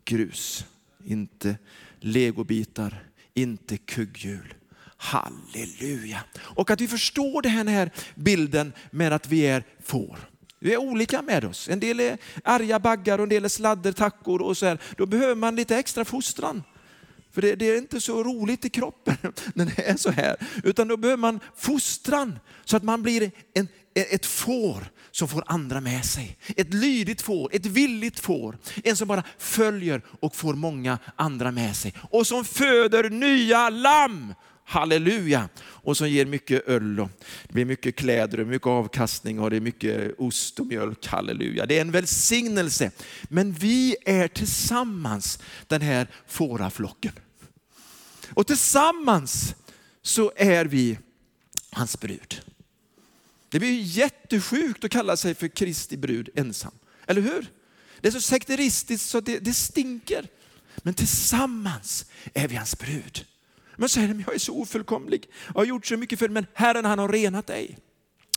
grus, 0.05 0.65
inte 1.05 1.57
legobitar, 2.01 3.03
inte 3.35 3.77
kugghjul. 3.77 4.55
Halleluja. 4.97 6.25
Och 6.39 6.71
att 6.71 6.81
vi 6.81 6.89
förstår 6.89 7.43
den 7.43 7.69
här 7.69 7.91
bilden 8.15 8.73
med 8.91 9.13
att 9.13 9.29
vi 9.29 9.47
är 9.47 9.65
får. 9.83 10.19
Vi 10.59 10.73
är 10.73 10.79
olika 10.79 11.23
med 11.23 11.45
oss. 11.45 11.69
En 11.69 11.81
del 11.81 12.01
är 12.01 12.19
arga 12.45 12.79
baggar 12.79 13.19
och 13.19 13.23
en 13.23 13.29
del 13.29 13.45
är 13.45 13.49
sladdertackor 13.49 14.43
och 14.43 14.57
så 14.57 14.67
här. 14.67 14.79
Då 14.97 15.07
behöver 15.07 15.35
man 15.35 15.57
lite 15.57 15.77
extra 15.77 16.05
fostran. 16.05 16.63
För 17.33 17.43
det, 17.43 17.55
det, 17.55 17.65
är 17.65 17.79
inte 17.79 18.01
så 18.01 18.25
roligt 18.25 18.65
i 18.65 18.71
kroppen 18.71 19.17
när 19.55 19.67
det 19.67 19.89
är 19.89 19.97
så 19.97 20.11
här. 20.11 20.37
Utan 20.65 20.89
då 20.89 20.97
behöver 20.97 21.21
man 21.21 21.41
fostran 21.57 22.39
så 22.65 22.77
att 22.77 22.83
man 22.83 23.03
blir 23.03 23.31
en, 23.55 23.69
ett 23.95 24.27
får 24.27 24.85
som 25.15 25.29
får 25.29 25.45
andra 25.47 25.81
med 25.81 26.05
sig. 26.05 26.37
Ett 26.57 26.75
lydigt 26.75 27.23
får, 27.23 27.51
ett 27.53 27.67
villigt 27.67 28.21
får. 28.21 28.59
En 28.85 28.97
som 28.97 29.09
bara 29.09 29.23
följer 29.39 30.03
och 30.21 30.37
får 30.37 30.55
många 30.55 30.99
andra 31.17 31.51
med 31.51 31.77
sig. 31.77 31.95
Och 32.11 32.27
som 32.27 32.45
föder 32.45 33.11
nya 33.11 33.71
lamm. 33.71 34.35
Halleluja! 34.65 35.49
Och 35.61 35.97
som 35.97 36.09
ger 36.09 36.27
mycket 36.27 36.69
öl 36.69 37.01
och 37.01 37.11
det 37.47 37.53
blir 37.53 37.65
mycket 37.65 37.97
kläder 37.97 38.41
och 38.41 38.47
mycket 38.47 38.67
avkastning 38.67 39.41
och 39.41 39.51
det 39.51 39.57
är 39.57 39.61
mycket 39.61 40.15
ost 40.19 40.61
och 40.61 40.67
mjölk. 40.67 41.07
Halleluja! 41.07 41.67
Det 41.67 41.77
är 41.77 41.81
en 41.81 41.91
välsignelse. 41.91 42.91
Men 43.23 43.53
vi 43.53 43.97
är 44.05 44.29
tillsammans 44.29 45.39
den 45.67 45.81
här 45.81 46.07
fåraflocken. 46.27 47.13
Och 48.29 48.47
tillsammans 48.47 49.55
så 50.03 50.33
är 50.37 50.65
vi 50.65 50.99
hans 51.71 52.01
brud. 52.01 52.41
Det 53.55 53.61
blir 53.61 53.81
jättesjukt 53.81 54.85
att 54.85 54.91
kalla 54.91 55.17
sig 55.17 55.35
för 55.35 55.49
Kristi 55.49 55.97
brud 55.97 56.29
ensam. 56.35 56.73
Eller 57.07 57.21
hur? 57.21 57.47
Det 58.01 58.09
är 58.09 58.13
så 58.13 58.21
sekteristiskt 58.21 59.09
så 59.09 59.21
det, 59.21 59.39
det 59.39 59.53
stinker. 59.53 60.29
Men 60.77 60.95
tillsammans 60.95 62.07
är 62.33 62.49
vi 62.49 62.57
hans 62.57 62.79
brud. 62.79 63.27
Men 63.77 63.89
säger 63.89 64.09
de, 64.09 64.21
jag 64.21 64.35
är 64.35 64.39
så 64.39 64.61
ofullkomlig, 64.61 65.27
jag 65.47 65.55
har 65.55 65.65
gjort 65.65 65.87
så 65.87 65.97
mycket 65.97 66.19
fel, 66.19 66.31
men 66.31 66.47
Herren 66.55 66.85
han 66.85 66.99
har 66.99 67.09
renat 67.09 67.47
dig. 67.47 67.79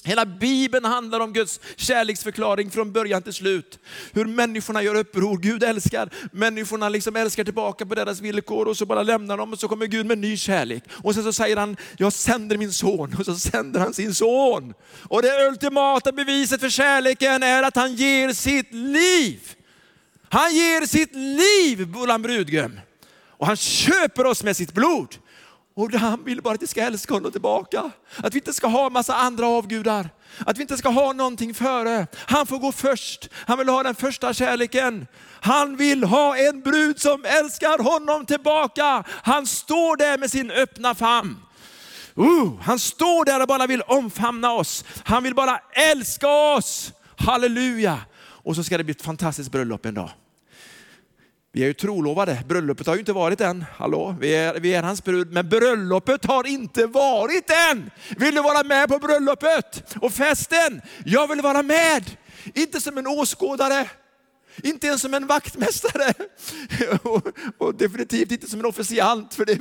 Hela 0.03 0.25
Bibeln 0.25 0.85
handlar 0.85 1.19
om 1.19 1.33
Guds 1.33 1.59
kärleksförklaring 1.75 2.71
från 2.71 2.91
början 2.91 3.21
till 3.21 3.33
slut. 3.33 3.79
Hur 4.11 4.25
människorna 4.25 4.83
gör 4.83 4.95
uppror, 4.95 5.37
Gud 5.37 5.63
älskar, 5.63 6.09
människorna 6.31 6.89
liksom 6.89 7.15
älskar 7.15 7.43
tillbaka 7.43 7.85
på 7.85 7.95
deras 7.95 8.21
villkor 8.21 8.67
och 8.67 8.77
så 8.77 8.85
bara 8.85 9.03
lämnar 9.03 9.37
de 9.37 9.53
och 9.53 9.59
så 9.59 9.67
kommer 9.67 9.85
Gud 9.85 10.05
med 10.05 10.17
ny 10.17 10.37
kärlek. 10.37 10.83
Och 10.91 11.13
sen 11.13 11.23
så 11.23 11.33
säger 11.33 11.57
han, 11.57 11.77
jag 11.97 12.13
sänder 12.13 12.57
min 12.57 12.73
son 12.73 13.15
och 13.19 13.25
så 13.25 13.35
sänder 13.35 13.79
han 13.79 13.93
sin 13.93 14.13
son. 14.13 14.73
Och 15.03 15.21
det 15.21 15.47
ultimata 15.47 16.11
beviset 16.11 16.61
för 16.61 16.69
kärleken 16.69 17.43
är 17.43 17.63
att 17.63 17.75
han 17.75 17.95
ger 17.95 18.33
sitt 18.33 18.73
liv. 18.73 19.39
Han 20.29 20.55
ger 20.55 20.85
sitt 20.85 21.15
liv, 21.15 21.87
bullan 21.87 22.21
brudgum. 22.21 22.79
Och 23.37 23.47
han 23.47 23.55
köper 23.57 24.25
oss 24.25 24.43
med 24.43 24.57
sitt 24.57 24.73
blod. 24.73 25.15
Och 25.77 25.93
han 25.93 26.23
vill 26.23 26.41
bara 26.41 26.53
att 26.53 26.61
vi 26.61 26.67
ska 26.67 26.81
älska 26.81 27.13
honom 27.13 27.31
tillbaka. 27.31 27.91
Att 28.15 28.33
vi 28.33 28.37
inte 28.37 28.53
ska 28.53 28.67
ha 28.67 28.89
massa 28.89 29.15
andra 29.15 29.47
avgudar. 29.47 30.09
Att 30.39 30.57
vi 30.57 30.61
inte 30.61 30.77
ska 30.77 30.89
ha 30.89 31.13
någonting 31.13 31.53
före. 31.53 32.07
Han 32.15 32.47
får 32.47 32.59
gå 32.59 32.71
först. 32.71 33.29
Han 33.33 33.57
vill 33.57 33.69
ha 33.69 33.83
den 33.83 33.95
första 33.95 34.33
kärleken. 34.33 35.07
Han 35.41 35.77
vill 35.77 36.03
ha 36.03 36.37
en 36.37 36.61
brud 36.61 36.99
som 36.99 37.25
älskar 37.25 37.83
honom 37.83 38.25
tillbaka. 38.25 39.03
Han 39.07 39.47
står 39.47 39.97
där 39.97 40.17
med 40.17 40.31
sin 40.31 40.51
öppna 40.51 40.95
famn. 40.95 41.37
Uh, 42.19 42.61
han 42.61 42.79
står 42.79 43.25
där 43.25 43.41
och 43.41 43.47
bara 43.47 43.67
vill 43.67 43.81
omfamna 43.81 44.51
oss. 44.51 44.85
Han 45.03 45.23
vill 45.23 45.35
bara 45.35 45.59
älska 45.91 46.27
oss. 46.27 46.91
Halleluja. 47.17 47.99
Och 48.19 48.55
så 48.55 48.63
ska 48.63 48.77
det 48.77 48.83
bli 48.83 48.91
ett 48.91 49.01
fantastiskt 49.01 49.51
bröllop 49.51 49.85
en 49.85 49.93
dag. 49.93 50.09
Vi 51.57 51.63
är 51.63 51.67
ju 51.67 51.73
trolovade, 51.73 52.43
bröllopet 52.47 52.87
har 52.87 52.93
ju 52.93 52.99
inte 52.99 53.13
varit 53.13 53.41
än. 53.41 53.65
Hallå, 53.77 54.15
vi 54.19 54.35
är, 54.35 54.59
vi 54.59 54.73
är 54.73 54.83
hans 54.83 55.03
brud, 55.03 55.31
men 55.31 55.49
bröllopet 55.49 56.25
har 56.25 56.47
inte 56.47 56.85
varit 56.85 57.51
än. 57.71 57.89
Vill 58.17 58.35
du 58.35 58.41
vara 58.41 58.63
med 58.63 58.89
på 58.89 58.99
bröllopet 58.99 59.95
och 60.01 60.11
festen? 60.11 60.81
Jag 61.05 61.27
vill 61.27 61.41
vara 61.41 61.63
med, 61.63 62.03
inte 62.55 62.81
som 62.81 62.97
en 62.97 63.07
åskådare, 63.07 63.89
inte 64.63 64.87
ens 64.87 65.01
som 65.01 65.13
en 65.13 65.27
vaktmästare 65.27 66.13
och, 67.01 67.27
och, 67.57 67.75
definitivt 67.75 68.31
inte 68.31 68.49
som 68.49 68.59
en 68.59 68.65
officiant, 68.65 69.33
för 69.33 69.45
det 69.45 69.59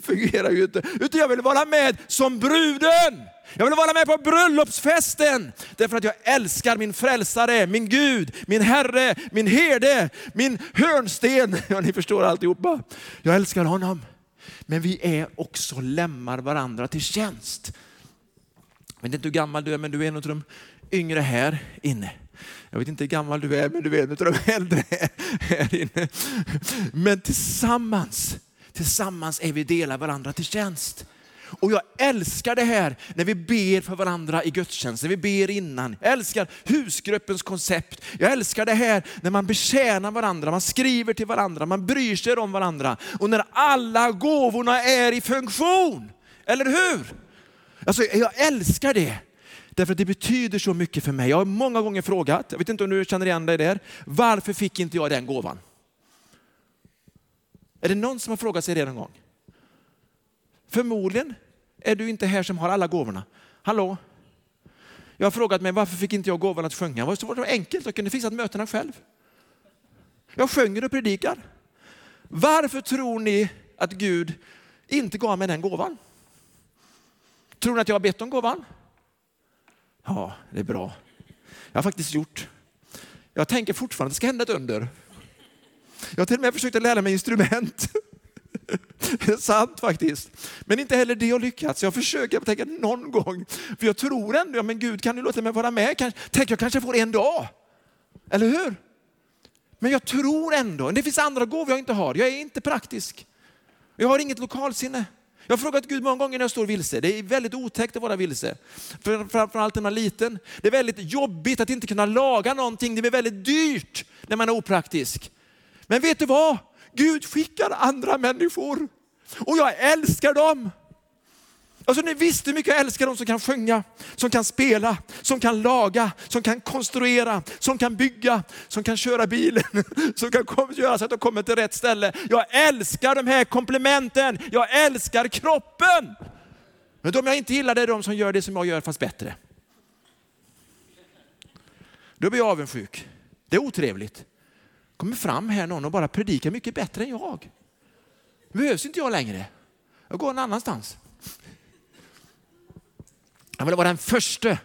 fungerar 0.02 0.50
ju 0.50 0.64
inte. 0.64 0.82
Utan 1.00 1.20
jag 1.20 1.28
vill 1.28 1.40
vara 1.40 1.64
med 1.64 1.96
som 2.06 2.38
bruden. 2.38 3.22
Jag 3.54 3.64
vill 3.64 3.74
vara 3.74 3.92
med 3.92 4.06
på 4.06 4.16
bröllopsfesten 4.16 5.52
därför 5.76 5.96
att 5.96 6.04
jag 6.04 6.14
älskar 6.22 6.76
min 6.76 6.92
frälsare, 6.92 7.66
min 7.66 7.88
Gud, 7.88 8.34
min 8.46 8.62
Herre, 8.62 9.14
min 9.32 9.46
herde, 9.46 10.10
min 10.34 10.58
hörnsten. 10.74 11.56
Ja, 11.68 11.80
ni 11.80 11.92
förstår 11.92 12.22
alltihopa. 12.22 12.82
Jag 13.22 13.34
älskar 13.34 13.64
honom. 13.64 14.02
Men 14.60 14.80
vi 14.80 14.98
är 15.02 15.28
också 15.34 15.80
lämmar 15.80 16.38
varandra 16.38 16.88
till 16.88 17.00
tjänst. 17.00 17.72
Jag 19.00 19.02
vet 19.02 19.14
inte 19.14 19.28
hur 19.28 19.32
gammal 19.32 19.64
du 19.64 19.74
är, 19.74 19.78
men 19.78 19.90
du 19.90 20.04
är 20.04 20.08
en 20.08 20.16
av 20.16 20.22
de 20.22 20.44
yngre 20.90 21.20
här 21.20 21.58
inne. 21.82 22.12
Jag 22.70 22.78
vet 22.78 22.88
inte 22.88 23.04
hur 23.04 23.08
gammal 23.08 23.40
du 23.40 23.56
är, 23.56 23.68
men 23.68 23.82
du 23.82 23.98
är 23.98 24.02
en 24.02 24.10
av 24.10 24.16
de 24.16 24.52
äldre 24.52 24.84
här 25.40 25.74
inne. 25.74 26.08
Men 26.92 27.20
tillsammans, 27.20 28.36
tillsammans 28.72 29.40
är 29.42 29.52
vi 29.52 29.64
delar 29.64 29.98
varandra 29.98 30.32
till 30.32 30.44
tjänst. 30.44 31.06
Och 31.60 31.72
jag 31.72 31.80
älskar 31.98 32.56
det 32.56 32.64
här 32.64 32.96
när 33.14 33.24
vi 33.24 33.34
ber 33.34 33.80
för 33.80 33.96
varandra 33.96 34.44
i 34.44 34.50
gudstjänst, 34.50 35.02
när 35.02 35.10
vi 35.10 35.16
ber 35.16 35.50
innan. 35.50 35.96
Jag 36.00 36.12
älskar 36.12 36.46
husgruppens 36.64 37.42
koncept. 37.42 38.02
Jag 38.18 38.32
älskar 38.32 38.66
det 38.66 38.74
här 38.74 39.02
när 39.22 39.30
man 39.30 39.46
betjänar 39.46 40.10
varandra, 40.10 40.50
man 40.50 40.60
skriver 40.60 41.14
till 41.14 41.26
varandra, 41.26 41.66
man 41.66 41.86
bryr 41.86 42.16
sig 42.16 42.36
om 42.36 42.52
varandra. 42.52 42.96
Och 43.20 43.30
när 43.30 43.44
alla 43.50 44.10
gåvorna 44.10 44.82
är 44.82 45.12
i 45.12 45.20
funktion. 45.20 46.10
Eller 46.46 46.64
hur? 46.64 47.14
Alltså, 47.86 48.02
jag 48.02 48.46
älskar 48.46 48.94
det. 48.94 49.18
Därför 49.80 49.92
att 49.92 49.98
det 49.98 50.04
betyder 50.04 50.58
så 50.58 50.74
mycket 50.74 51.04
för 51.04 51.12
mig. 51.12 51.30
Jag 51.30 51.36
har 51.36 51.44
många 51.44 51.82
gånger 51.82 52.02
frågat, 52.02 52.46
jag 52.52 52.58
vet 52.58 52.68
inte 52.68 52.84
om 52.84 52.90
du 52.90 53.04
känner 53.04 53.26
igen 53.26 53.46
dig 53.46 53.58
där, 53.58 53.78
varför 54.06 54.52
fick 54.52 54.80
inte 54.80 54.96
jag 54.96 55.10
den 55.10 55.26
gåvan? 55.26 55.58
Är 57.80 57.88
det 57.88 57.94
någon 57.94 58.20
som 58.20 58.30
har 58.30 58.36
frågat 58.36 58.64
sig 58.64 58.74
det 58.74 58.84
någon 58.84 58.94
gång? 58.94 59.10
Förmodligen 60.68 61.34
är 61.78 61.96
du 61.96 62.10
inte 62.10 62.26
här 62.26 62.42
som 62.42 62.58
har 62.58 62.68
alla 62.68 62.86
gåvorna. 62.86 63.24
Hallå? 63.62 63.96
Jag 65.16 65.26
har 65.26 65.30
frågat 65.30 65.62
mig 65.62 65.72
varför 65.72 65.96
fick 65.96 66.12
inte 66.12 66.30
jag 66.30 66.40
gåvan 66.40 66.64
att 66.64 66.74
sjunga? 66.74 67.06
Det 67.06 67.24
var 67.24 67.34
så 67.34 67.44
enkelt, 67.44 67.84
jag 67.84 67.94
kunde 67.94 68.10
fixat 68.10 68.32
mötena 68.32 68.66
själv. 68.66 68.92
Jag 70.34 70.50
sjunger 70.50 70.84
och 70.84 70.90
predikar. 70.90 71.38
Varför 72.22 72.80
tror 72.80 73.20
ni 73.20 73.48
att 73.76 73.92
Gud 73.92 74.34
inte 74.88 75.18
gav 75.18 75.38
mig 75.38 75.48
den 75.48 75.60
gåvan? 75.60 75.96
Tror 77.58 77.74
ni 77.74 77.80
att 77.80 77.88
jag 77.88 77.94
har 77.94 78.00
bett 78.00 78.22
om 78.22 78.30
gåvan? 78.30 78.64
Ja, 80.14 80.32
det 80.50 80.60
är 80.60 80.64
bra. 80.64 80.92
Jag 81.72 81.78
har 81.78 81.82
faktiskt 81.82 82.14
gjort. 82.14 82.48
Jag 83.34 83.48
tänker 83.48 83.72
fortfarande 83.72 84.08
att 84.08 84.12
det 84.12 84.16
ska 84.16 84.26
hända 84.26 84.42
ett 84.42 84.50
under. 84.50 84.88
Jag 86.10 86.20
har 86.20 86.26
till 86.26 86.36
och 86.36 86.42
med 86.42 86.54
försökt 86.54 86.76
att 86.76 86.82
lära 86.82 87.02
mig 87.02 87.12
instrument. 87.12 87.88
Det 88.98 89.28
är 89.28 89.36
sant 89.36 89.80
faktiskt. 89.80 90.30
Men 90.60 90.78
inte 90.78 90.96
heller 90.96 91.14
det 91.14 91.30
har 91.30 91.38
lyckats. 91.38 91.82
Jag 91.82 91.94
försöker 91.94 92.40
tänka 92.40 92.64
någon 92.64 93.10
gång. 93.10 93.44
För 93.78 93.86
jag 93.86 93.96
tror 93.96 94.36
ändå, 94.36 94.58
ja 94.58 94.62
men 94.62 94.78
Gud 94.78 95.02
kan 95.02 95.16
du 95.16 95.22
låta 95.22 95.42
mig 95.42 95.52
vara 95.52 95.70
med? 95.70 96.12
Tänk 96.30 96.50
jag 96.50 96.58
kanske 96.58 96.80
får 96.80 96.96
en 96.96 97.12
dag. 97.12 97.48
Eller 98.30 98.46
hur? 98.46 98.76
Men 99.78 99.92
jag 99.92 100.04
tror 100.04 100.54
ändå, 100.54 100.90
det 100.90 101.02
finns 101.02 101.18
andra 101.18 101.44
gåvor 101.44 101.70
jag 101.70 101.78
inte 101.78 101.92
har. 101.92 102.14
Jag 102.14 102.28
är 102.28 102.40
inte 102.40 102.60
praktisk. 102.60 103.26
Jag 103.96 104.08
har 104.08 104.18
inget 104.18 104.38
lokalsinne. 104.38 105.04
Jag 105.50 105.56
har 105.56 105.58
frågat 105.58 105.86
Gud 105.86 106.02
många 106.02 106.16
gånger 106.16 106.38
när 106.38 106.44
jag 106.44 106.50
står 106.50 106.66
vilse. 106.66 107.00
Det 107.00 107.18
är 107.18 107.22
väldigt 107.22 107.54
otäckt 107.54 107.96
att 107.96 108.02
vara 108.02 108.16
vilse. 108.16 108.56
Framförallt 109.30 109.74
när 109.74 109.82
man 109.82 109.92
är 109.92 109.96
liten. 109.96 110.38
Det 110.60 110.68
är 110.68 110.72
väldigt 110.72 111.12
jobbigt 111.12 111.60
att 111.60 111.70
inte 111.70 111.86
kunna 111.86 112.06
laga 112.06 112.54
någonting. 112.54 112.94
Det 112.94 113.00
blir 113.00 113.10
väldigt 113.10 113.44
dyrt 113.44 114.04
när 114.22 114.36
man 114.36 114.48
är 114.48 114.52
opraktisk. 114.52 115.30
Men 115.86 116.00
vet 116.00 116.18
du 116.18 116.26
vad? 116.26 116.58
Gud 116.94 117.24
skickar 117.24 117.70
andra 117.70 118.18
människor 118.18 118.88
och 119.38 119.56
jag 119.56 119.78
älskar 119.78 120.34
dem. 120.34 120.70
Alltså 121.84 122.02
ni 122.02 122.14
visste 122.14 122.50
hur 122.50 122.54
mycket 122.54 122.72
jag 122.72 122.80
älskar 122.80 123.06
de 123.06 123.16
som 123.16 123.26
kan 123.26 123.40
sjunga, 123.40 123.84
som 124.16 124.30
kan 124.30 124.44
spela, 124.44 124.96
som 125.22 125.40
kan 125.40 125.62
laga, 125.62 126.12
som 126.28 126.42
kan 126.42 126.60
konstruera, 126.60 127.42
som 127.58 127.78
kan 127.78 127.96
bygga, 127.96 128.42
som 128.68 128.82
kan 128.82 128.96
köra 128.96 129.26
bilen, 129.26 129.64
som 130.14 130.30
kan 130.30 130.44
göra 130.76 130.98
så 130.98 131.04
att 131.04 131.10
de 131.10 131.18
kommer 131.18 131.42
till 131.42 131.56
rätt 131.56 131.74
ställe. 131.74 132.12
Jag 132.30 132.44
älskar 132.50 133.14
de 133.14 133.26
här 133.26 133.44
komplementen, 133.44 134.38
jag 134.52 134.84
älskar 134.84 135.28
kroppen. 135.28 136.14
Men 137.00 137.12
de 137.12 137.26
jag 137.26 137.36
inte 137.36 137.54
gillar 137.54 137.74
det 137.74 137.82
är 137.82 137.86
de 137.86 138.02
som 138.02 138.14
gör 138.14 138.32
det 138.32 138.42
som 138.42 138.56
jag 138.56 138.66
gör 138.66 138.80
fast 138.80 139.00
bättre. 139.00 139.34
Då 142.18 142.30
blir 142.30 142.40
jag 142.40 142.48
avundsjuk. 142.48 143.08
Det 143.48 143.56
är 143.56 143.62
otrevligt. 143.62 144.24
kommer 144.96 145.16
fram 145.16 145.48
här 145.48 145.66
någon 145.66 145.84
och 145.84 145.90
bara 145.90 146.08
predikar 146.08 146.50
mycket 146.50 146.74
bättre 146.74 147.04
än 147.04 147.10
jag. 147.10 147.50
Behövs 148.52 148.86
inte 148.86 148.98
jag 148.98 149.12
längre. 149.12 149.44
Jag 150.08 150.18
går 150.18 150.26
någon 150.26 150.38
annanstans. 150.38 150.96
Jag 153.60 153.66
vill 153.66 153.74
vara 153.74 153.88
den 153.88 153.98
första 153.98 154.58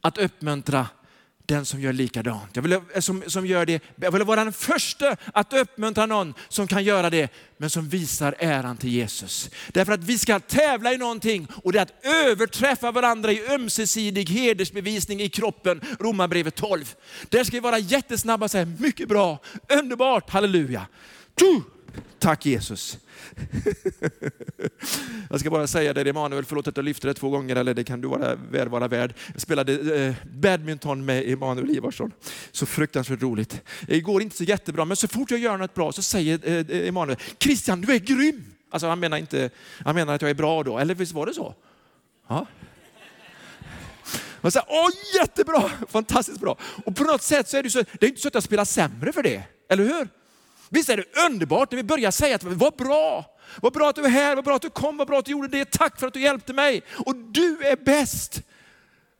att 0.00 0.18
uppmuntra 0.18 0.86
den 1.46 1.66
som 1.66 1.80
gör 1.80 1.92
likadant. 1.92 2.50
Jag 2.52 2.62
vill, 2.62 2.72
eh, 2.72 2.80
som, 3.00 3.22
som 3.26 3.46
gör 3.46 3.66
det. 3.66 3.82
jag 3.96 4.12
vill 4.12 4.22
vara 4.22 4.44
den 4.44 4.52
första 4.52 5.16
att 5.32 5.52
uppmuntra 5.52 6.06
någon 6.06 6.34
som 6.48 6.66
kan 6.66 6.84
göra 6.84 7.10
det, 7.10 7.32
men 7.56 7.70
som 7.70 7.88
visar 7.88 8.34
äran 8.38 8.76
till 8.76 8.90
Jesus. 8.90 9.50
Därför 9.68 9.92
att 9.92 10.04
vi 10.04 10.18
ska 10.18 10.40
tävla 10.40 10.92
i 10.92 10.96
någonting 10.96 11.48
och 11.64 11.72
det 11.72 11.78
är 11.78 11.82
att 11.82 12.04
överträffa 12.04 12.90
varandra 12.90 13.32
i 13.32 13.46
ömsesidig 13.48 14.30
hedersbevisning 14.30 15.20
i 15.20 15.28
kroppen. 15.28 15.80
Romarbrevet 16.00 16.54
12. 16.54 16.94
Där 17.28 17.44
ska 17.44 17.56
vi 17.56 17.60
vara 17.60 17.78
jättesnabba 17.78 18.44
och 18.44 18.50
säga, 18.50 18.64
mycket 18.78 19.08
bra, 19.08 19.38
underbart, 19.68 20.30
halleluja. 20.30 20.86
Tack 22.18 22.46
Jesus. 22.46 22.98
jag 25.30 25.40
ska 25.40 25.50
bara 25.50 25.66
säga 25.66 25.94
det, 25.94 26.10
Emanuel, 26.10 26.44
förlåt 26.44 26.68
att 26.68 26.76
jag 26.76 26.84
lyfter 26.84 27.08
det 27.08 27.14
två 27.14 27.30
gånger, 27.30 27.56
eller 27.56 27.74
det 27.74 27.84
kan 27.84 28.00
du 28.00 28.08
vara, 28.08 28.34
väl 28.34 28.68
vara 28.68 28.88
värd. 28.88 29.14
Jag 29.32 29.40
spelade 29.40 29.96
eh, 30.04 30.14
badminton 30.32 31.04
med 31.04 31.30
Emanuel 31.30 31.70
Ivarsson. 31.70 32.12
Så 32.52 32.66
fruktansvärt 32.66 33.22
roligt. 33.22 33.62
Det 33.86 34.00
går 34.00 34.22
inte 34.22 34.36
så 34.36 34.44
jättebra, 34.44 34.84
men 34.84 34.96
så 34.96 35.08
fort 35.08 35.30
jag 35.30 35.40
gör 35.40 35.56
något 35.56 35.74
bra 35.74 35.92
så 35.92 36.02
säger 36.02 36.40
eh, 36.44 36.88
Emanuel, 36.88 37.18
Christian 37.38 37.80
du 37.80 37.92
är 37.92 37.98
grym. 37.98 38.44
Alltså 38.70 38.86
han 38.88 39.00
menar, 39.00 39.16
inte, 39.16 39.50
han 39.84 39.94
menar 39.94 40.14
att 40.14 40.22
jag 40.22 40.30
är 40.30 40.34
bra 40.34 40.62
då, 40.62 40.78
eller 40.78 40.94
visst 40.94 41.12
var 41.12 41.26
det 41.26 41.34
så? 41.34 41.54
Ja. 42.28 42.46
Man 44.40 44.52
säger, 44.52 44.66
åh 44.68 44.88
jättebra, 45.20 45.70
fantastiskt 45.88 46.40
bra. 46.40 46.58
Och 46.84 46.96
på 46.96 47.04
något 47.04 47.22
sätt 47.22 47.48
så 47.48 47.56
är 47.56 47.62
det 47.62 47.70
så, 47.70 47.82
det 48.00 48.06
är 48.06 48.08
inte 48.08 48.20
så 48.20 48.28
att 48.28 48.34
jag 48.34 48.42
spelar 48.42 48.64
sämre 48.64 49.12
för 49.12 49.22
det, 49.22 49.42
eller 49.68 49.84
hur? 49.84 50.08
Visst 50.68 50.88
är 50.88 50.96
det 50.96 51.26
underbart 51.26 51.70
när 51.70 51.76
vi 51.76 51.82
börjar 51.82 52.10
säga 52.10 52.34
att 52.34 52.42
vad 52.42 52.76
bra, 52.76 53.24
vad 53.60 53.72
bra 53.72 53.88
att 53.90 53.96
du 53.96 54.04
är 54.04 54.08
här, 54.08 54.34
vad 54.34 54.44
bra 54.44 54.56
att 54.56 54.62
du 54.62 54.70
kom, 54.70 54.96
vad 54.96 55.06
bra 55.06 55.18
att 55.18 55.24
du 55.24 55.30
gjorde 55.30 55.48
det, 55.48 55.70
tack 55.70 56.00
för 56.00 56.06
att 56.06 56.14
du 56.14 56.20
hjälpte 56.20 56.52
mig. 56.52 56.82
Och 57.06 57.16
du 57.16 57.58
är 57.62 57.76
bäst. 57.84 58.42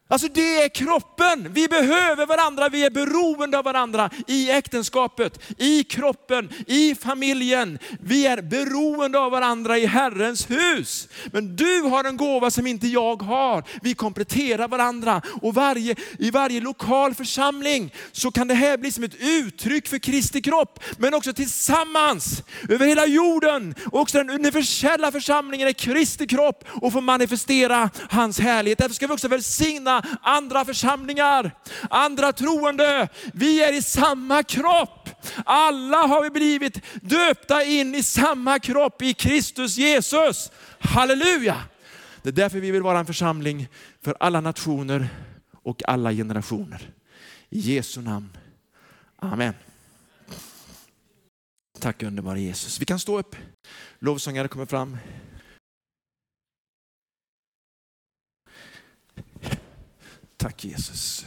Alltså 0.09 0.29
det 0.29 0.63
är 0.63 0.69
kroppen. 0.69 1.53
Vi 1.53 1.69
behöver 1.69 2.27
varandra, 2.27 2.69
vi 2.69 2.85
är 2.85 2.91
beroende 2.91 3.59
av 3.59 3.65
varandra 3.65 4.11
i 4.27 4.51
äktenskapet, 4.51 5.41
i 5.59 5.85
kroppen, 5.85 6.49
i 6.67 6.95
familjen. 6.95 7.79
Vi 8.01 8.27
är 8.27 8.43
beroende 8.43 9.19
av 9.19 9.31
varandra 9.31 9.79
i 9.79 9.87
Herrens 9.87 10.51
hus. 10.51 11.09
Men 11.33 11.57
du 11.57 11.81
har 11.83 12.05
en 12.05 12.17
gåva 12.17 12.51
som 12.51 12.67
inte 12.67 12.87
jag 12.87 13.23
har. 13.23 13.65
Vi 13.83 13.95
kompletterar 13.95 14.69
varandra 14.69 15.23
och 15.43 15.55
varje, 15.55 15.97
i 16.19 16.31
varje 16.31 16.61
lokal 16.61 17.15
församling 17.15 17.95
så 18.13 18.31
kan 18.31 18.49
det 18.49 18.55
här 18.55 18.77
bli 18.77 18.93
som 18.93 19.05
ett 19.05 19.21
uttryck 19.21 19.89
för 19.89 19.99
Kristi 19.99 20.43
kropp. 20.43 20.81
Men 20.99 21.15
också 21.15 21.33
tillsammans 21.33 22.43
över 22.69 22.87
hela 22.87 23.07
jorden. 23.07 23.75
Och 23.93 24.01
också 24.01 24.19
den 24.19 24.31
universella 24.31 25.13
församlingen 25.13 25.69
är 25.69 25.73
Kristi 25.73 26.27
kropp 26.27 26.65
och 26.69 26.93
får 26.93 27.01
manifestera 27.01 27.91
hans 28.11 28.41
härlighet. 28.41 28.79
Därför 28.79 28.95
ska 28.95 29.07
vi 29.07 29.15
också 29.15 29.29
välsigna 29.29 29.96
andra 30.23 30.65
församlingar, 30.65 31.51
andra 31.91 32.33
troende. 32.33 33.09
Vi 33.33 33.63
är 33.63 33.73
i 33.73 33.83
samma 33.83 34.43
kropp. 34.43 35.09
Alla 35.45 35.97
har 35.97 36.23
vi 36.23 36.31
blivit 36.31 36.83
döpta 37.03 37.65
in 37.65 37.95
i 37.95 38.03
samma 38.03 38.59
kropp 38.59 39.03
i 39.03 39.15
Kristus 39.15 39.77
Jesus. 39.77 40.51
Halleluja! 40.79 41.57
Det 42.23 42.29
är 42.29 42.33
därför 42.33 42.61
vi 42.61 42.71
vill 42.71 42.83
vara 42.83 42.99
en 42.99 43.07
församling 43.07 43.69
för 44.03 44.17
alla 44.21 44.41
nationer 44.41 45.09
och 45.63 45.83
alla 45.89 46.13
generationer. 46.13 46.91
I 47.51 47.59
Jesu 47.59 48.01
namn. 48.01 48.37
Amen. 49.17 49.55
Tack 51.79 52.03
underbara 52.03 52.39
Jesus. 52.39 52.81
Vi 52.81 52.85
kan 52.85 52.99
stå 52.99 53.19
upp. 53.19 53.37
Lovsångare 53.99 54.49
kommer 54.49 54.67
fram. 54.67 54.99
Tack 60.37 60.65
Jesus. 60.65 61.27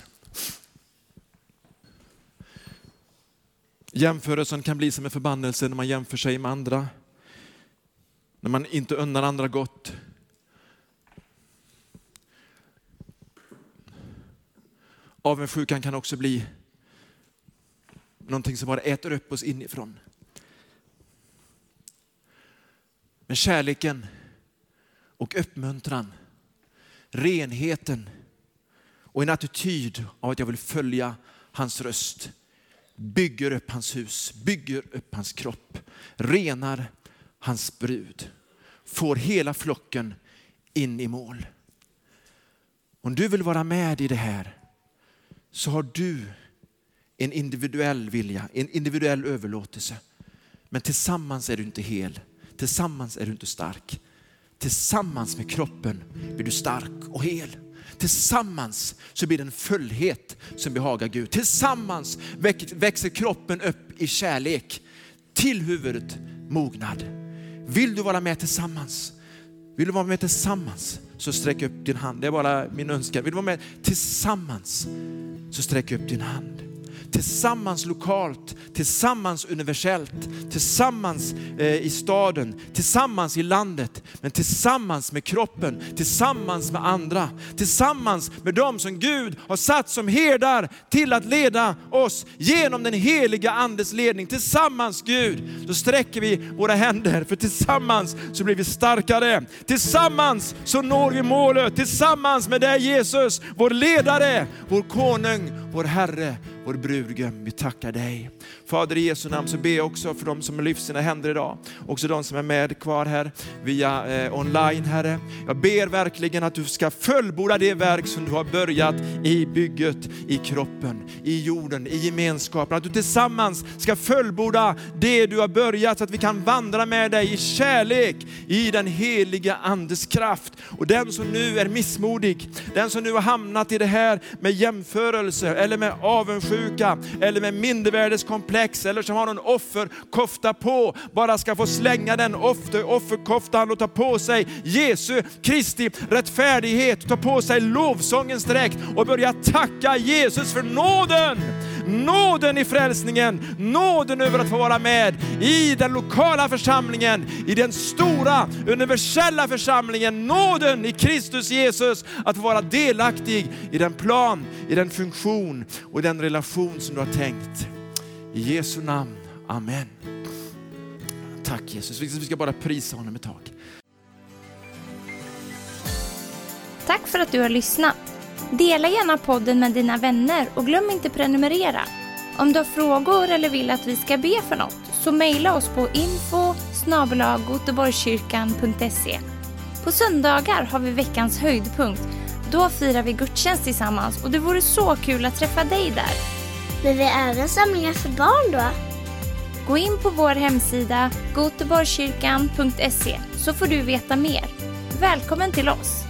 Jämförelsen 3.92 4.64
kan 4.64 4.78
bli 4.78 4.92
som 4.92 5.06
en 5.06 5.12
förbannelse 5.12 5.68
när 5.68 5.76
man 5.76 5.88
jämför 5.88 6.18
sig 6.18 6.38
med 6.38 6.52
andra. 6.52 6.88
När 8.40 8.50
man 8.50 8.66
inte 8.66 8.96
unnar 8.96 9.24
andra 9.24 9.48
gott. 9.48 9.94
Avundsjukan 15.22 15.82
kan 15.82 15.94
också 15.94 16.18
bli 16.18 16.46
någonting 18.18 18.58
som 18.58 18.68
bara 18.68 18.80
äter 18.80 19.12
upp 19.12 19.32
oss 19.32 19.44
inifrån. 19.44 20.00
Men 23.28 23.36
kärleken 23.36 24.06
och 25.18 25.36
uppmuntran, 25.36 26.14
renheten, 27.10 28.10
och 29.20 29.24
en 29.24 29.30
attityd 29.30 30.06
av 30.20 30.30
att 30.30 30.40
jag 30.40 30.46
vill 30.46 30.58
följa 30.58 31.16
hans 31.52 31.82
röst 31.82 32.32
bygger 32.96 33.52
upp 33.52 33.72
hans 33.72 33.96
hus, 33.96 34.34
bygger 34.34 34.84
upp 34.92 35.16
hans 35.16 35.34
kropp, 35.34 35.78
renar 36.16 36.92
hans 37.40 37.80
brud, 37.80 38.30
får 38.86 39.16
hela 39.16 39.54
flocken 39.54 40.14
in 40.74 41.00
i 41.00 41.08
mål. 41.08 41.46
Om 43.02 43.16
du 43.16 43.28
vill 43.28 43.44
vara 43.44 43.64
med 43.64 44.02
i 44.02 44.08
det 44.08 44.16
här 44.16 44.58
så 45.52 45.72
har 45.72 45.84
du 45.94 46.26
en 47.18 47.32
individuell 47.32 48.10
vilja, 48.10 48.50
en 48.54 48.70
individuell 48.70 49.26
överlåtelse. 49.26 49.96
Men 50.70 50.82
tillsammans 50.82 51.50
är 51.50 51.58
du 51.58 51.64
inte 51.64 51.82
hel, 51.82 52.20
tillsammans 52.58 53.18
är 53.18 53.26
du 53.26 53.32
inte 53.32 53.46
stark. 53.46 54.02
Tillsammans 54.58 55.38
med 55.38 55.50
kroppen 55.52 56.04
blir 56.36 56.46
du 56.46 56.52
stark 56.52 57.10
och 57.10 57.24
hel. 57.24 57.69
Tillsammans 58.00 58.96
så 59.14 59.28
blir 59.28 59.38
det 59.38 59.44
en 59.44 59.52
fullhet 59.52 60.38
som 60.56 60.74
behagar 60.74 61.08
Gud. 61.08 61.32
Tillsammans 61.32 62.18
växer 62.74 63.10
kroppen 63.10 63.62
upp 63.62 64.02
i 64.02 64.08
kärlek 64.08 64.82
till 65.34 65.62
huvudet 65.62 66.18
mognad. 66.50 67.04
Vill 67.68 67.96
du 67.96 68.02
vara 68.02 68.22
med 68.22 68.40
tillsammans? 68.40 69.14
Vill 69.78 69.88
du 69.88 69.92
vara 69.92 70.04
med 70.04 70.20
tillsammans 70.20 71.00
så 71.18 71.34
sträck 71.34 71.62
upp 71.62 71.86
din 71.86 71.96
hand. 71.96 72.22
Det 72.22 72.28
är 72.28 72.32
bara 72.32 72.68
min 72.76 72.90
önskan. 72.90 73.24
Vill 73.24 73.32
du 73.32 73.36
vara 73.36 73.46
med 73.46 73.60
tillsammans 73.84 74.88
så 75.52 75.62
sträck 75.62 75.92
upp 75.92 76.10
din 76.10 76.22
hand 76.22 76.64
tillsammans 77.12 77.86
lokalt, 77.86 78.56
tillsammans 78.74 79.46
universellt, 79.46 80.30
tillsammans 80.52 81.34
eh, 81.60 81.76
i 81.76 81.90
staden, 81.90 82.56
tillsammans 82.74 83.38
i 83.38 83.44
landet, 83.44 84.04
men 84.22 84.32
tillsammans 84.32 85.12
med 85.12 85.24
kroppen, 85.24 85.84
tillsammans 85.96 86.72
med 86.72 86.88
andra, 86.88 87.30
tillsammans 87.58 88.32
med 88.44 88.56
dem 88.56 88.80
som 88.80 89.00
Gud 89.00 89.36
har 89.48 89.56
satt 89.56 89.90
som 89.90 90.08
herdar 90.08 90.70
till 90.90 91.14
att 91.14 91.26
leda 91.26 91.76
oss 91.92 92.26
genom 92.38 92.84
den 92.84 92.94
heliga 92.94 93.52
Andes 93.52 93.94
ledning. 93.94 94.28
Tillsammans 94.28 95.02
Gud, 95.02 95.50
så 95.68 95.74
sträcker 95.74 96.22
vi 96.22 96.36
våra 96.58 96.74
händer, 96.74 97.24
för 97.24 97.36
tillsammans 97.36 98.16
så 98.34 98.44
blir 98.44 98.56
vi 98.56 98.64
starkare. 98.64 99.46
Tillsammans 99.66 100.56
så 100.64 100.82
når 100.82 101.12
vi 101.12 101.24
målet, 101.24 101.76
tillsammans 101.76 102.50
med 102.50 102.62
dig 102.62 102.82
Jesus, 102.82 103.42
vår 103.56 103.70
ledare, 103.70 104.48
vår 104.70 104.82
konung, 104.82 105.52
vår 105.74 105.84
Herre, 105.84 106.36
vår 106.70 106.78
brudgum. 106.78 107.44
Vi 107.44 107.52
tackar 107.52 107.92
dig. 107.92 108.30
Fader 108.70 108.98
i 108.98 109.02
Jesu 109.02 109.30
namn 109.30 109.48
så 109.48 109.58
ber 109.58 109.70
jag 109.70 109.86
också 109.86 110.14
för 110.14 110.26
de 110.26 110.42
som 110.42 110.56
har 110.56 110.64
lyft 110.64 110.82
sina 110.82 111.02
händer 111.02 111.30
idag, 111.30 111.58
också 111.88 112.08
de 112.08 112.24
som 112.24 112.38
är 112.38 112.42
med 112.42 112.80
kvar 112.80 113.06
här 113.06 113.32
via 113.64 114.08
eh, 114.08 114.40
online 114.40 114.84
Herre. 114.84 115.20
Jag 115.48 115.58
ber 115.58 115.88
verkligen 115.88 116.44
att 116.44 116.56
du 116.56 116.64
ska 116.64 116.92
fullborda 116.92 117.58
det 117.58 117.74
verk 117.74 118.08
som 118.08 118.26
du 118.26 118.32
har 118.32 118.44
börjat 118.44 118.96
i 119.24 119.46
bygget, 119.46 120.10
i 120.28 120.38
kroppen, 120.38 121.02
i 121.24 121.44
jorden, 121.44 121.88
i 121.88 121.98
gemenskapen. 121.98 122.78
Att 122.78 122.84
du 122.84 122.90
tillsammans 122.90 123.66
ska 123.78 123.96
fullborda 123.96 124.76
det 125.00 125.26
du 125.26 125.40
har 125.40 125.48
börjat 125.48 125.98
så 125.98 126.04
att 126.04 126.12
vi 126.12 126.18
kan 126.18 126.44
vandra 126.44 126.86
med 126.86 127.12
dig 127.12 127.34
i 127.34 127.38
kärlek, 127.38 128.16
i 128.48 128.72
den 128.72 128.88
heliga 128.88 129.56
Andes 129.56 130.06
kraft. 130.06 130.54
Och 130.78 130.88
den 130.88 131.12
som 131.12 131.26
nu 131.26 131.60
är 131.60 131.68
missmodig, 131.68 132.50
den 132.74 132.90
som 132.90 133.04
nu 133.04 133.12
har 133.12 133.22
hamnat 133.22 133.72
i 133.72 133.78
det 133.78 133.86
här 133.86 134.20
med 134.40 134.52
jämförelse 134.52 135.56
eller 135.56 135.78
med 135.78 135.94
avundsjuka 136.02 136.98
eller 137.22 137.42
med 137.42 137.54
mindervärdeskomplex 137.54 138.59
eller 138.60 139.02
som 139.02 139.16
har 139.16 139.26
någon 139.26 139.40
offerkofta 139.40 140.54
på, 140.54 140.96
bara 141.14 141.38
ska 141.38 141.56
få 141.56 141.68
slänga 141.68 142.16
den 142.16 142.36
offer, 142.36 142.84
offerkoftan 142.84 143.72
och 143.72 143.80
ta 143.80 143.88
på 143.88 144.20
sig 144.20 144.48
Jesu 144.64 145.24
Kristi 145.42 145.90
rättfärdighet, 146.10 147.08
ta 147.08 147.18
på 147.18 147.42
sig 147.42 147.60
lovsångens 147.60 148.44
dräkt 148.44 148.78
och 148.96 149.06
börja 149.06 149.34
tacka 149.34 149.98
Jesus 149.98 150.54
för 150.54 150.64
nåden 150.64 151.38
nåden 151.90 152.58
i 152.58 152.66
frälsningen, 152.66 153.42
nåden 153.60 154.22
över 154.22 154.40
att 154.40 154.50
få 154.50 154.58
vara 154.58 154.80
med 154.80 155.16
i 155.42 155.76
den 155.76 155.94
lokala 155.94 156.50
församlingen, 156.50 157.26
i 157.48 157.56
den 157.56 157.72
stora 157.72 158.50
universella 158.68 159.48
församlingen, 159.48 160.28
nåden 160.28 160.86
i 160.86 160.92
Kristus 160.92 161.52
Jesus 161.52 162.06
att 162.26 162.36
få 162.36 162.42
vara 162.42 162.62
delaktig 162.62 163.48
i 163.72 163.78
den 163.78 163.94
plan, 163.94 164.46
i 164.70 164.76
den 164.76 164.90
funktion 164.90 165.66
och 165.92 166.00
i 166.00 166.04
den 166.04 166.22
relation 166.22 166.80
som 166.80 166.96
du 166.96 167.02
har 167.02 167.14
tänkt. 167.14 167.79
I 168.34 168.56
Jesu 168.56 168.82
namn, 168.82 169.16
Amen. 169.48 169.88
Tack 171.44 171.62
Jesus, 171.66 172.02
vi 172.02 172.26
ska 172.26 172.36
bara 172.36 172.54
prisa 172.54 172.98
honom 172.98 173.16
ett 173.16 173.22
tag. 173.22 173.54
Tack 176.88 177.08
för 177.08 177.20
att 177.20 177.32
du 177.32 177.40
har 177.40 177.50
lyssnat. 177.50 177.96
Dela 178.52 178.90
gärna 178.90 179.18
podden 179.18 179.60
med 179.60 179.72
dina 179.72 179.98
vänner 179.98 180.48
och 180.54 180.66
glöm 180.66 180.90
inte 180.90 181.10
prenumerera. 181.10 181.82
Om 182.38 182.54
du 182.54 182.60
har 182.60 182.64
frågor 182.64 183.30
eller 183.30 183.50
vill 183.50 183.70
att 183.70 183.88
vi 183.88 183.96
ska 183.96 184.18
be 184.18 184.42
för 184.50 184.56
något 184.56 184.78
så 184.94 185.12
mejla 185.12 185.56
oss 185.56 185.68
på 185.68 185.88
info 185.94 186.56
På 189.84 189.92
söndagar 189.92 190.64
har 190.64 190.80
vi 190.80 190.92
veckans 190.92 191.40
höjdpunkt. 191.40 192.08
Då 192.52 192.70
firar 192.70 193.04
vi 193.04 193.14
gudstjänst 193.14 193.64
tillsammans 193.64 194.24
och 194.24 194.32
det 194.32 194.40
vore 194.40 194.62
så 194.62 194.96
kul 194.96 195.26
att 195.26 195.36
träffa 195.36 195.64
dig 195.64 195.92
där. 195.96 196.39
Men 196.84 196.98
vi 196.98 197.04
har 197.04 197.30
även 197.30 197.50
samlingar 197.50 197.94
för 197.94 198.10
barn 198.10 198.52
då? 198.52 198.64
Gå 199.68 199.78
in 199.78 199.98
på 200.04 200.10
vår 200.10 200.36
hemsida 200.36 201.12
goteborgskyrkan.se 201.36 203.20
så 203.36 203.54
får 203.54 203.68
du 203.68 203.82
veta 203.82 204.16
mer. 204.16 204.46
Välkommen 205.00 205.52
till 205.52 205.70
oss! 205.70 206.09